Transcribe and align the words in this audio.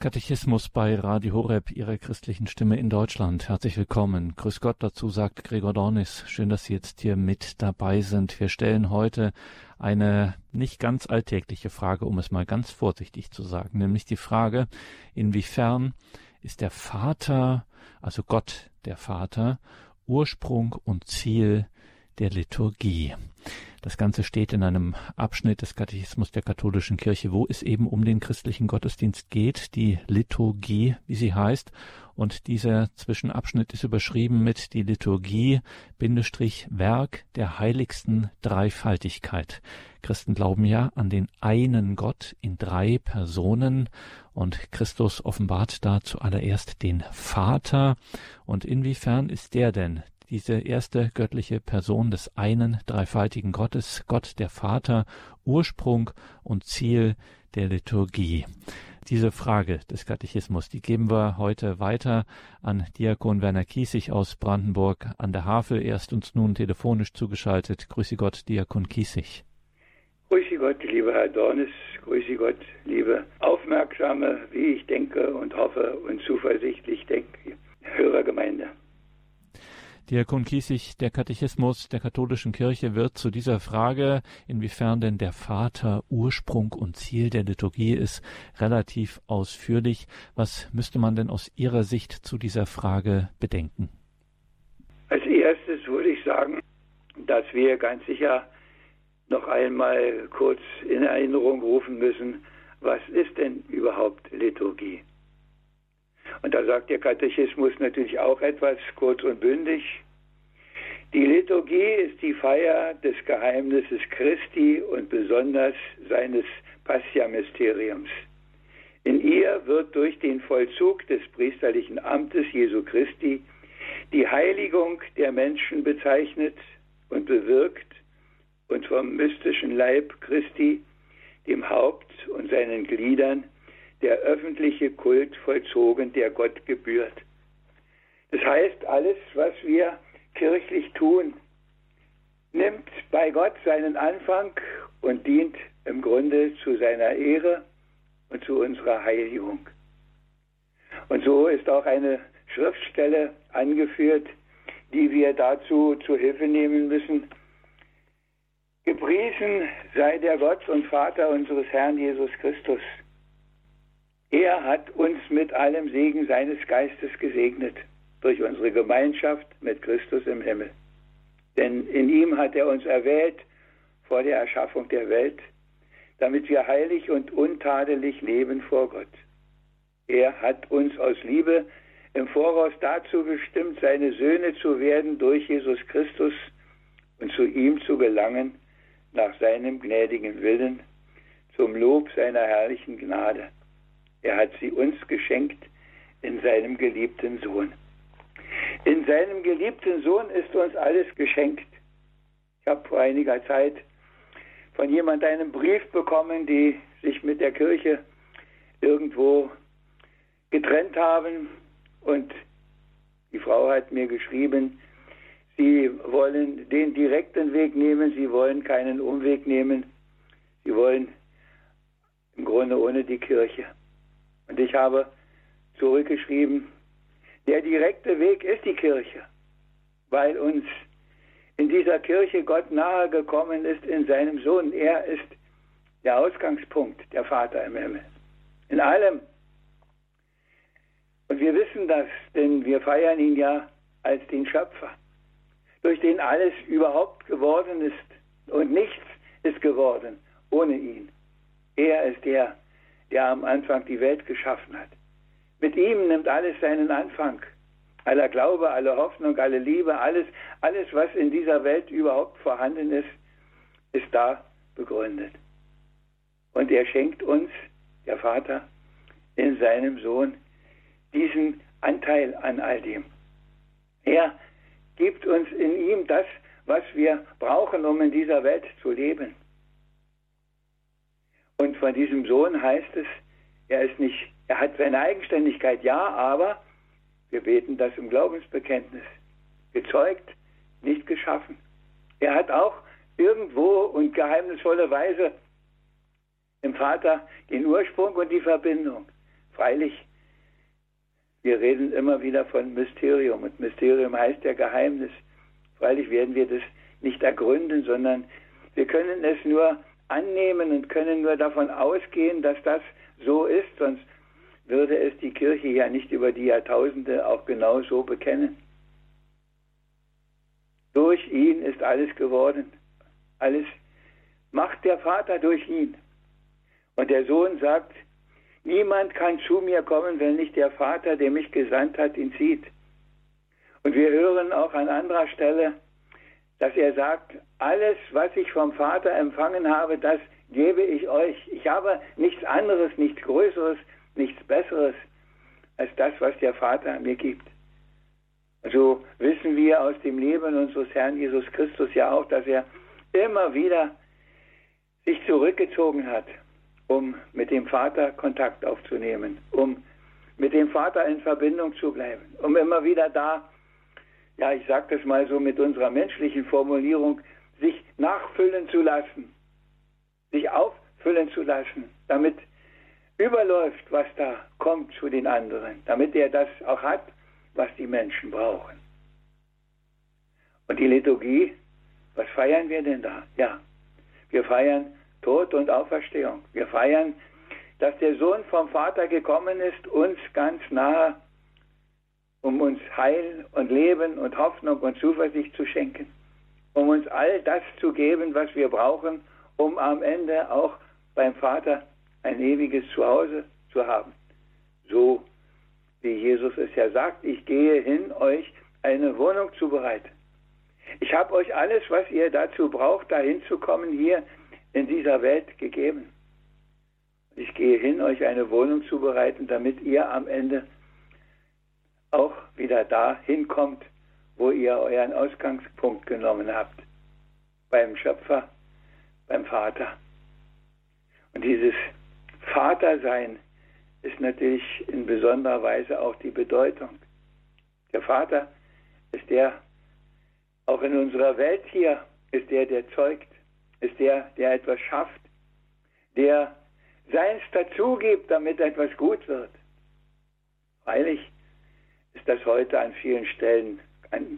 Katechismus 0.00 0.68
bei 0.68 0.94
Radio 0.94 1.34
Horeb, 1.34 1.72
Ihrer 1.72 1.98
christlichen 1.98 2.46
Stimme 2.46 2.78
in 2.78 2.88
Deutschland. 2.88 3.48
Herzlich 3.48 3.76
willkommen. 3.76 4.36
Grüß 4.36 4.60
Gott 4.60 4.76
dazu 4.78 5.08
sagt 5.08 5.42
Gregor 5.42 5.72
Dornis. 5.72 6.22
Schön, 6.28 6.48
dass 6.48 6.66
Sie 6.66 6.72
jetzt 6.72 7.00
hier 7.00 7.16
mit 7.16 7.60
dabei 7.60 8.00
sind. 8.00 8.38
Wir 8.38 8.48
stellen 8.48 8.90
heute 8.90 9.32
eine 9.76 10.36
nicht 10.52 10.78
ganz 10.78 11.08
alltägliche 11.08 11.68
Frage, 11.68 12.04
um 12.04 12.16
es 12.20 12.30
mal 12.30 12.46
ganz 12.46 12.70
vorsichtig 12.70 13.32
zu 13.32 13.42
sagen, 13.42 13.78
nämlich 13.78 14.04
die 14.04 14.16
Frage, 14.16 14.68
inwiefern 15.16 15.94
ist 16.42 16.60
der 16.60 16.70
Vater, 16.70 17.66
also 18.00 18.22
Gott 18.22 18.70
der 18.84 18.96
Vater, 18.96 19.58
Ursprung 20.06 20.76
und 20.84 21.08
Ziel 21.08 21.66
der 22.20 22.30
Liturgie. 22.30 23.16
Das 23.80 23.96
Ganze 23.96 24.24
steht 24.24 24.52
in 24.52 24.64
einem 24.64 24.96
Abschnitt 25.14 25.62
des 25.62 25.76
Katechismus 25.76 26.32
der 26.32 26.42
katholischen 26.42 26.96
Kirche, 26.96 27.30
wo 27.30 27.46
es 27.48 27.62
eben 27.62 27.86
um 27.86 28.04
den 28.04 28.18
christlichen 28.18 28.66
Gottesdienst 28.66 29.30
geht, 29.30 29.76
die 29.76 30.00
Liturgie, 30.08 30.96
wie 31.06 31.14
sie 31.14 31.32
heißt. 31.32 31.70
Und 32.16 32.48
dieser 32.48 32.88
Zwischenabschnitt 32.96 33.72
ist 33.72 33.84
überschrieben 33.84 34.42
mit 34.42 34.72
die 34.72 34.82
Liturgie, 34.82 35.60
Bindestrich, 35.98 36.66
Werk 36.70 37.24
der 37.36 37.60
heiligsten 37.60 38.30
Dreifaltigkeit. 38.42 39.62
Christen 40.02 40.34
glauben 40.34 40.64
ja 40.64 40.90
an 40.96 41.10
den 41.10 41.28
einen 41.40 41.94
Gott 41.94 42.34
in 42.40 42.58
drei 42.58 42.98
Personen 42.98 43.88
und 44.32 44.72
Christus 44.72 45.24
offenbart 45.24 45.84
da 45.84 46.00
zuallererst 46.00 46.82
den 46.82 47.04
Vater. 47.12 47.94
Und 48.44 48.64
inwiefern 48.64 49.28
ist 49.28 49.54
der 49.54 49.70
denn 49.70 50.02
diese 50.30 50.58
erste 50.58 51.10
göttliche 51.14 51.60
Person 51.60 52.10
des 52.10 52.36
einen 52.36 52.78
dreifaltigen 52.86 53.52
Gottes, 53.52 54.04
Gott 54.06 54.38
der 54.38 54.48
Vater, 54.48 55.04
Ursprung 55.44 56.10
und 56.42 56.64
Ziel 56.64 57.16
der 57.54 57.68
Liturgie. 57.68 58.44
Diese 59.08 59.32
Frage 59.32 59.80
des 59.90 60.04
Katechismus, 60.04 60.68
die 60.68 60.82
geben 60.82 61.10
wir 61.10 61.38
heute 61.38 61.80
weiter 61.80 62.26
an 62.62 62.84
Diakon 62.98 63.40
Werner 63.40 63.64
Kiesig 63.64 64.12
aus 64.12 64.36
Brandenburg 64.36 65.06
an 65.16 65.32
der 65.32 65.46
Havel. 65.46 65.80
Er 65.82 65.96
ist 65.96 66.12
uns 66.12 66.34
nun 66.34 66.54
telefonisch 66.54 67.14
zugeschaltet. 67.14 67.88
Grüße 67.88 68.16
Gott, 68.16 68.46
Diakon 68.48 68.86
Kiesig. 68.86 69.44
Grüße 70.28 70.58
Gott, 70.58 70.82
lieber 70.84 71.14
Herr 71.14 71.28
Dornis. 71.28 71.70
Grüße 72.04 72.36
Gott, 72.36 72.60
liebe 72.84 73.24
aufmerksame, 73.38 74.40
wie 74.50 74.74
ich 74.74 74.86
denke 74.86 75.34
und 75.34 75.56
hoffe 75.56 75.96
und 76.06 76.20
zuversichtlich 76.22 77.06
denke, 77.06 77.56
Hörergemeinde. 77.80 78.68
Diakon 80.10 80.46
Kiesig, 80.46 80.96
der 80.96 81.10
Katechismus 81.10 81.90
der 81.90 82.00
katholischen 82.00 82.52
Kirche 82.52 82.94
wird 82.94 83.18
zu 83.18 83.30
dieser 83.30 83.60
Frage, 83.60 84.22
inwiefern 84.46 85.02
denn 85.02 85.18
der 85.18 85.32
Vater 85.32 86.02
Ursprung 86.08 86.72
und 86.72 86.96
Ziel 86.96 87.28
der 87.28 87.42
Liturgie 87.42 87.92
ist, 87.92 88.22
relativ 88.58 89.20
ausführlich. 89.26 90.06
Was 90.34 90.72
müsste 90.72 90.98
man 90.98 91.14
denn 91.14 91.28
aus 91.28 91.52
Ihrer 91.56 91.82
Sicht 91.82 92.12
zu 92.12 92.38
dieser 92.38 92.64
Frage 92.64 93.28
bedenken? 93.38 93.90
Als 95.10 95.26
erstes 95.26 95.86
würde 95.86 96.08
ich 96.08 96.24
sagen, 96.24 96.62
dass 97.26 97.44
wir 97.52 97.76
ganz 97.76 98.04
sicher 98.06 98.48
noch 99.28 99.46
einmal 99.46 100.26
kurz 100.30 100.60
in 100.88 101.02
Erinnerung 101.02 101.60
rufen 101.60 101.98
müssen, 101.98 102.46
was 102.80 103.00
ist 103.12 103.36
denn 103.36 103.62
überhaupt 103.68 104.30
Liturgie? 104.30 105.02
Und 106.42 106.54
da 106.54 106.64
sagt 106.64 106.90
der 106.90 106.98
Katechismus 106.98 107.72
natürlich 107.78 108.18
auch 108.18 108.40
etwas 108.40 108.78
kurz 108.94 109.22
und 109.22 109.40
bündig. 109.40 109.82
Die 111.14 111.24
Liturgie 111.24 111.94
ist 112.06 112.20
die 112.20 112.34
Feier 112.34 112.94
des 112.94 113.14
Geheimnisses 113.24 114.00
Christi 114.10 114.82
und 114.82 115.08
besonders 115.08 115.74
seines 116.08 116.44
Passia-Mysteriums. 116.84 118.10
In 119.04 119.22
ihr 119.22 119.62
wird 119.64 119.94
durch 119.96 120.18
den 120.18 120.40
Vollzug 120.40 121.06
des 121.06 121.26
priesterlichen 121.28 121.98
Amtes 121.98 122.44
Jesu 122.52 122.82
Christi 122.82 123.42
die 124.12 124.26
Heiligung 124.28 125.00
der 125.16 125.32
Menschen 125.32 125.82
bezeichnet 125.82 126.56
und 127.08 127.24
bewirkt 127.24 127.86
und 128.68 128.84
vom 128.86 129.16
mystischen 129.16 129.76
Leib 129.76 130.12
Christi, 130.20 130.82
dem 131.46 131.68
Haupt 131.68 132.28
und 132.28 132.50
seinen 132.50 132.86
Gliedern, 132.86 133.44
der 134.02 134.18
öffentliche 134.18 134.90
Kult 134.90 135.34
vollzogen, 135.44 136.12
der 136.12 136.30
Gott 136.30 136.64
gebührt. 136.66 137.14
Das 138.30 138.40
heißt, 138.42 138.84
alles, 138.86 139.16
was 139.34 139.52
wir 139.62 139.98
kirchlich 140.34 140.92
tun, 140.92 141.34
nimmt 142.52 142.88
bei 143.10 143.30
Gott 143.30 143.54
seinen 143.64 143.96
Anfang 143.96 144.52
und 145.00 145.26
dient 145.26 145.56
im 145.84 146.02
Grunde 146.02 146.52
zu 146.62 146.76
seiner 146.76 147.12
Ehre 147.12 147.64
und 148.30 148.44
zu 148.44 148.60
unserer 148.60 149.02
Heiligung. 149.02 149.66
Und 151.08 151.24
so 151.24 151.48
ist 151.48 151.68
auch 151.68 151.86
eine 151.86 152.20
Schriftstelle 152.54 153.34
angeführt, 153.52 154.26
die 154.92 155.10
wir 155.10 155.32
dazu 155.32 155.94
zu 156.06 156.16
Hilfe 156.16 156.46
nehmen 156.46 156.88
müssen. 156.88 157.28
Gepriesen 158.84 159.68
sei 159.94 160.18
der 160.18 160.38
Gott 160.38 160.66
und 160.68 160.86
Vater 160.86 161.28
unseres 161.28 161.66
Herrn 161.66 161.98
Jesus 161.98 162.30
Christus 162.40 162.80
er 164.30 164.62
hat 164.62 164.90
uns 164.90 165.18
mit 165.30 165.52
allem 165.52 165.88
Segen 165.90 166.26
seines 166.26 166.58
Geistes 166.66 167.10
gesegnet 167.18 167.76
durch 168.20 168.42
unsere 168.42 168.70
Gemeinschaft 168.70 169.46
mit 169.60 169.80
Christus 169.82 170.26
im 170.26 170.42
Himmel. 170.42 170.70
Denn 171.56 171.86
in 171.88 172.08
ihm 172.08 172.36
hat 172.36 172.54
er 172.54 172.68
uns 172.68 172.84
erwählt 172.84 173.38
vor 174.04 174.22
der 174.22 174.38
Erschaffung 174.38 174.88
der 174.88 175.08
Welt, 175.08 175.40
damit 176.18 176.48
wir 176.48 176.66
heilig 176.66 177.10
und 177.10 177.30
untadelig 177.32 178.20
leben 178.20 178.60
vor 178.62 178.88
Gott. 178.90 179.06
Er 180.08 180.40
hat 180.40 180.70
uns 180.70 180.98
aus 180.98 181.16
Liebe 181.22 181.66
im 182.14 182.28
Voraus 182.28 182.72
dazu 182.80 183.24
bestimmt, 183.24 183.78
seine 183.80 184.12
Söhne 184.12 184.54
zu 184.56 184.80
werden 184.80 185.18
durch 185.18 185.48
Jesus 185.48 185.78
Christus 185.88 186.32
und 187.20 187.32
zu 187.32 187.44
ihm 187.44 187.80
zu 187.82 187.96
gelangen 187.96 188.54
nach 189.12 189.38
seinem 189.38 189.80
gnädigen 189.80 190.40
Willen 190.42 190.80
zum 191.56 191.76
Lob 191.76 192.08
seiner 192.14 192.42
herrlichen 192.42 192.98
Gnade. 192.98 193.48
Er 194.22 194.36
hat 194.36 194.50
sie 194.60 194.70
uns 194.70 194.94
geschenkt 195.06 195.64
in 196.22 196.40
seinem 196.42 196.76
geliebten 196.76 197.38
Sohn. 197.40 197.72
In 198.84 199.04
seinem 199.06 199.42
geliebten 199.42 200.02
Sohn 200.02 200.28
ist 200.30 200.54
uns 200.54 200.74
alles 200.76 201.06
geschenkt. 201.14 201.66
Ich 202.60 202.66
habe 202.66 202.86
vor 202.88 203.00
einiger 203.00 203.44
Zeit 203.46 203.76
von 204.74 204.90
jemand 204.90 205.24
einen 205.24 205.50
Brief 205.52 205.84
bekommen, 205.90 206.46
die 206.46 206.78
sich 207.02 207.22
mit 207.22 207.40
der 207.40 207.52
Kirche 207.52 208.00
irgendwo 208.80 209.50
getrennt 210.50 210.96
haben 210.96 211.48
und 212.00 212.32
die 213.32 213.38
Frau 213.38 213.70
hat 213.70 213.92
mir 213.92 214.06
geschrieben, 214.06 214.78
sie 215.56 215.90
wollen 216.06 216.68
den 216.68 216.94
direkten 216.94 217.52
Weg 217.52 217.74
nehmen, 217.76 218.14
sie 218.14 218.30
wollen 218.30 218.64
keinen 218.64 219.00
Umweg 219.00 219.46
nehmen, 219.46 219.84
sie 220.64 220.74
wollen 220.74 221.08
im 222.36 222.44
Grunde 222.44 222.78
ohne 222.78 223.04
die 223.04 223.18
Kirche. 223.18 223.66
Und 224.48 224.58
ich 224.58 224.74
habe 224.74 225.06
zurückgeschrieben, 225.78 226.68
der 227.46 227.62
direkte 227.62 228.18
Weg 228.18 228.44
ist 228.44 228.64
die 228.64 228.74
Kirche, 228.74 229.22
weil 230.10 230.36
uns 230.38 230.64
in 231.56 231.68
dieser 231.68 231.98
Kirche 231.98 232.42
Gott 232.42 232.70
nahe 232.70 233.08
gekommen 233.08 233.64
ist 233.64 233.84
in 233.84 234.06
seinem 234.06 234.40
Sohn. 234.42 234.72
Er 234.72 235.04
ist 235.04 235.28
der 236.04 236.18
Ausgangspunkt, 236.18 237.00
der 237.12 237.24
Vater 237.24 237.64
im 237.64 237.76
Himmel. 237.76 238.04
In 238.68 238.80
allem. 238.80 239.20
Und 241.28 241.40
wir 241.40 241.54
wissen 241.54 241.88
das, 241.88 242.06
denn 242.34 242.64
wir 242.64 242.80
feiern 242.80 243.18
ihn 243.18 243.36
ja 243.36 243.68
als 244.02 244.26
den 244.28 244.46
Schöpfer, 244.46 244.90
durch 245.82 246.00
den 246.00 246.20
alles 246.20 246.54
überhaupt 246.66 247.26
geworden 247.26 247.82
ist 247.82 248.52
und 248.52 248.72
nichts 248.72 249.04
ist 249.42 249.60
geworden 249.60 250.18
ohne 250.50 250.76
ihn. 250.76 251.10
Er 251.76 252.04
ist 252.04 252.24
der, 252.24 252.56
der 253.10 253.26
am 253.26 253.44
Anfang 253.44 253.84
die 253.86 254.00
Welt 254.00 254.26
geschaffen 254.26 254.78
hat. 254.78 254.90
Mit 255.60 255.76
ihm 255.76 256.08
nimmt 256.08 256.28
alles 256.28 256.58
seinen 256.60 256.90
Anfang. 256.90 257.40
Aller 258.04 258.28
Glaube, 258.28 258.70
alle 258.70 258.96
Hoffnung, 258.96 259.36
alle 259.38 259.58
Liebe, 259.58 259.98
alles, 259.98 260.26
alles, 260.60 260.86
was 260.92 261.14
in 261.14 261.30
dieser 261.30 261.64
Welt 261.64 261.90
überhaupt 261.90 262.38
vorhanden 262.38 262.92
ist, 262.92 263.08
ist 263.92 264.06
da 264.12 264.44
begründet. 264.74 265.32
Und 266.54 266.70
er 266.70 266.86
schenkt 266.86 267.22
uns, 267.22 267.50
der 268.06 268.18
Vater, 268.18 268.66
in 269.36 269.58
seinem 269.58 269.98
Sohn 270.00 270.34
diesen 271.12 271.60
Anteil 271.80 272.34
an 272.36 272.60
all 272.60 272.80
dem. 272.80 273.04
Er 274.04 274.32
gibt 274.96 275.26
uns 275.26 275.50
in 275.52 275.76
ihm 275.88 276.06
das, 276.06 276.26
was 276.66 276.82
wir 276.94 277.24
brauchen, 277.38 277.84
um 277.84 278.00
in 278.00 278.10
dieser 278.10 278.42
Welt 278.42 278.64
zu 278.82 278.90
leben. 278.90 279.34
Und 281.58 281.76
von 281.76 281.92
diesem 281.92 282.24
Sohn 282.26 282.60
heißt 282.62 282.94
es, 282.94 283.06
er 283.68 283.82
ist 283.82 283.98
nicht, 283.98 284.32
er 284.46 284.60
hat 284.60 284.76
seine 284.78 284.98
Eigenständigkeit, 284.98 285.82
ja, 285.82 286.08
aber 286.08 286.62
wir 287.30 287.42
beten 287.42 287.76
das 287.76 287.92
im 287.98 288.08
Glaubensbekenntnis. 288.08 289.02
Gezeugt, 289.72 290.30
nicht 290.82 291.06
geschaffen. 291.06 291.58
Er 292.20 292.34
hat 292.34 292.50
auch 292.50 292.74
irgendwo 293.16 293.82
und 293.82 294.14
geheimnisvolle 294.14 294.88
Weise 294.90 295.32
im 296.62 296.74
Vater 296.74 297.26
den 297.50 297.66
Ursprung 297.66 298.14
und 298.14 298.30
die 298.30 298.40
Verbindung. 298.40 299.06
Freilich, 299.52 299.92
wir 301.42 301.60
reden 301.60 301.92
immer 301.92 302.22
wieder 302.22 302.44
von 302.46 302.72
Mysterium 302.74 303.42
und 303.42 303.58
Mysterium 303.58 304.16
heißt 304.16 304.44
ja 304.44 304.52
Geheimnis. 304.52 305.10
Freilich 305.78 306.08
werden 306.10 306.34
wir 306.34 306.46
das 306.46 306.62
nicht 307.00 307.22
ergründen, 307.22 307.84
sondern 307.84 308.24
wir 308.74 308.86
können 308.86 309.24
es 309.24 309.44
nur 309.44 309.78
annehmen 310.08 310.70
und 310.72 310.88
können 310.88 311.22
nur 311.22 311.36
davon 311.36 311.70
ausgehen, 311.70 312.42
dass 312.42 312.56
das 312.64 312.82
so 313.24 313.46
ist, 313.46 313.68
sonst 313.78 314.02
würde 314.66 314.98
es 314.98 315.16
die 315.18 315.30
Kirche 315.30 315.68
ja 315.68 315.88
nicht 315.88 316.10
über 316.10 316.32
die 316.32 316.46
Jahrtausende 316.46 317.26
auch 317.26 317.44
genau 317.46 317.82
so 317.82 318.02
bekennen. 318.02 318.56
Durch 320.94 321.26
ihn 321.30 321.62
ist 321.62 321.82
alles 321.82 322.14
geworden. 322.16 322.72
Alles 323.38 323.66
macht 324.50 324.84
der 324.84 324.98
Vater 324.98 325.38
durch 325.38 325.66
ihn. 325.68 325.96
Und 326.96 327.10
der 327.10 327.24
Sohn 327.26 327.58
sagt, 327.60 327.92
niemand 328.64 329.14
kann 329.14 329.38
zu 329.46 329.60
mir 329.60 329.82
kommen, 329.82 330.18
wenn 330.18 330.36
nicht 330.36 330.56
der 330.56 330.70
Vater, 330.72 331.16
der 331.16 331.30
mich 331.30 331.50
gesandt 331.52 331.96
hat, 331.98 332.16
ihn 332.16 332.34
sieht. 332.38 332.64
Und 333.84 333.94
wir 333.94 334.10
hören 334.10 334.52
auch 334.52 334.74
an 334.74 334.88
anderer 334.88 335.28
Stelle, 335.28 335.74
dass 336.58 336.74
er 336.76 336.92
sagt, 336.94 337.36
alles, 337.58 337.96
was 338.12 338.34
ich 338.36 338.50
vom 338.52 338.72
Vater 338.72 339.12
empfangen 339.12 339.68
habe, 339.68 339.98
das 339.98 340.20
gebe 340.50 340.82
ich 340.82 341.08
euch. 341.08 341.36
Ich 341.48 341.66
habe 341.68 342.00
nichts 342.16 342.42
anderes, 342.44 342.90
nichts 342.96 343.20
Größeres, 343.22 343.78
nichts 344.14 344.42
Besseres 344.44 344.94
als 345.76 345.90
das, 345.96 346.12
was 346.18 346.36
der 346.40 346.54
Vater 346.54 346.98
mir 347.00 347.14
gibt. 347.14 347.46
So 348.72 349.04
wissen 349.18 349.56
wir 349.56 349.80
aus 349.80 349.94
dem 350.02 350.18
Leben 350.18 350.56
unseres 350.56 350.88
Herrn 350.92 351.16
Jesus 351.16 351.44
Christus 351.52 351.94
ja 351.94 352.10
auch, 352.10 352.26
dass 352.26 352.46
er 352.46 352.64
immer 353.12 353.54
wieder 353.54 353.92
sich 355.04 355.24
zurückgezogen 355.26 356.06
hat, 356.06 356.26
um 356.88 357.14
mit 357.32 357.50
dem 357.50 357.66
Vater 357.66 358.10
Kontakt 358.12 358.64
aufzunehmen, 358.64 359.38
um 359.52 359.82
mit 360.36 360.52
dem 360.52 360.68
Vater 360.70 361.06
in 361.06 361.20
Verbindung 361.20 361.74
zu 361.76 361.92
bleiben, 361.92 362.22
um 362.42 362.56
immer 362.56 362.82
wieder 362.82 363.08
da, 363.08 363.48
ja, 364.38 364.52
ich 364.52 364.66
sage 364.66 364.96
das 364.96 365.04
mal 365.04 365.26
so 365.28 365.38
mit 365.38 365.58
unserer 365.58 365.90
menschlichen 365.90 366.44
Formulierung, 366.46 367.20
sich 367.60 367.84
nachfüllen 367.96 368.68
zu 368.68 368.82
lassen, 368.82 369.34
sich 370.30 370.48
auffüllen 370.48 371.28
zu 371.30 371.42
lassen, 371.42 371.90
damit 372.06 372.38
überläuft, 373.18 373.84
was 373.90 374.06
da 374.16 374.36
kommt 374.58 374.92
zu 374.94 375.08
den 375.08 375.26
anderen, 375.26 375.82
damit 375.86 376.14
er 376.14 376.28
das 376.28 376.48
auch 376.66 376.80
hat, 376.80 377.02
was 377.54 377.68
die 377.76 377.86
Menschen 377.86 378.30
brauchen. 378.30 378.78
Und 380.68 380.78
die 380.78 380.86
Liturgie, 380.86 381.54
was 382.14 382.28
feiern 382.28 382.68
wir 382.68 382.82
denn 382.82 383.02
da? 383.02 383.24
Ja, 383.36 383.58
wir 384.30 384.44
feiern 384.44 384.94
Tod 385.22 385.52
und 385.52 385.68
Auferstehung. 385.68 386.44
Wir 386.52 386.68
feiern, 386.68 387.14
dass 387.80 387.96
der 387.98 388.14
Sohn 388.16 388.44
vom 388.44 388.68
Vater 388.68 389.08
gekommen 389.08 389.60
ist, 389.60 389.88
uns 389.88 390.18
ganz 390.32 390.60
nahe, 390.70 391.16
um 392.42 392.60
uns 392.60 392.78
Heil 392.96 393.46
und 393.52 393.70
Leben 393.70 394.18
und 394.18 394.36
Hoffnung 394.36 394.78
und 394.80 394.98
Zuversicht 394.98 395.54
zu 395.56 395.66
schenken, 395.66 396.06
um 396.74 396.88
uns 396.88 397.06
all 397.08 397.42
das 397.42 397.62
zu 397.80 397.92
geben, 397.92 398.34
was 398.34 398.54
wir 398.54 398.68
brauchen, 398.68 399.20
um 399.56 399.78
am 399.78 400.02
Ende 400.02 400.50
auch 400.50 400.74
beim 401.14 401.34
Vater 401.34 401.82
ein 402.22 402.40
ewiges 402.40 402.84
Zuhause 402.94 403.44
zu 403.72 403.86
haben. 403.86 404.12
So 404.88 405.24
wie 406.02 406.14
Jesus 406.14 406.56
es 406.56 406.74
ja 406.76 406.90
sagt, 406.90 407.24
ich 407.24 407.44
gehe 407.44 407.82
hin, 407.82 408.12
euch 408.12 408.52
eine 408.82 409.18
Wohnung 409.18 409.50
zu 409.58 409.68
bereiten. 409.68 410.08
Ich 411.00 411.12
habe 411.12 411.34
euch 411.34 411.54
alles, 411.54 411.82
was 411.88 412.10
ihr 412.10 412.30
dazu 412.30 412.70
braucht, 412.70 413.10
dahin 413.10 413.42
zu 413.48 413.58
kommen, 413.58 413.92
hier 413.92 414.22
in 414.72 414.86
dieser 414.86 415.20
Welt 415.22 415.58
gegeben. 415.58 416.08
Ich 417.36 417.52
gehe 417.54 417.78
hin, 417.78 418.00
euch 418.00 418.24
eine 418.24 418.50
Wohnung 418.50 418.82
zu 418.84 418.98
bereiten, 419.00 419.46
damit 419.46 419.80
ihr 419.82 420.10
am 420.10 420.26
Ende 420.26 420.66
auch 422.10 422.34
wieder 422.56 422.84
da 422.84 423.18
hinkommt, 423.24 423.84
wo 424.36 424.50
ihr 424.50 424.78
euren 424.78 425.12
Ausgangspunkt 425.12 426.06
genommen 426.06 426.52
habt. 426.52 426.82
Beim 427.70 427.96
Schöpfer, 427.96 428.48
beim 429.26 429.44
Vater. 429.44 429.96
Und 431.34 431.42
dieses 431.44 431.74
Vatersein 432.52 433.38
ist 434.02 434.18
natürlich 434.20 434.62
in 434.88 435.06
besonderer 435.06 435.62
Weise 435.62 436.00
auch 436.00 436.16
die 436.16 436.30
Bedeutung. 436.30 436.98
Der 437.92 438.02
Vater 438.02 438.48
ist 439.12 439.28
der, 439.28 439.52
auch 440.66 440.82
in 440.82 440.96
unserer 440.96 441.36
Welt 441.36 441.62
hier, 441.70 442.02
ist 442.32 442.50
der, 442.50 442.66
der 442.66 442.88
zeugt, 442.90 443.28
ist 443.80 443.98
der, 443.98 444.30
der 444.36 444.54
etwas 444.54 444.80
schafft, 444.80 445.20
der 446.16 446.54
seins 447.12 447.42
dazugibt, 447.52 448.30
damit 448.30 448.60
etwas 448.60 448.94
gut 448.96 449.26
wird. 449.28 449.50
Freilich 450.84 451.20
ist 452.18 452.28
das 452.28 452.44
heute 452.44 452.78
an 452.78 452.92
vielen 452.94 453.26
Stellen 453.26 453.80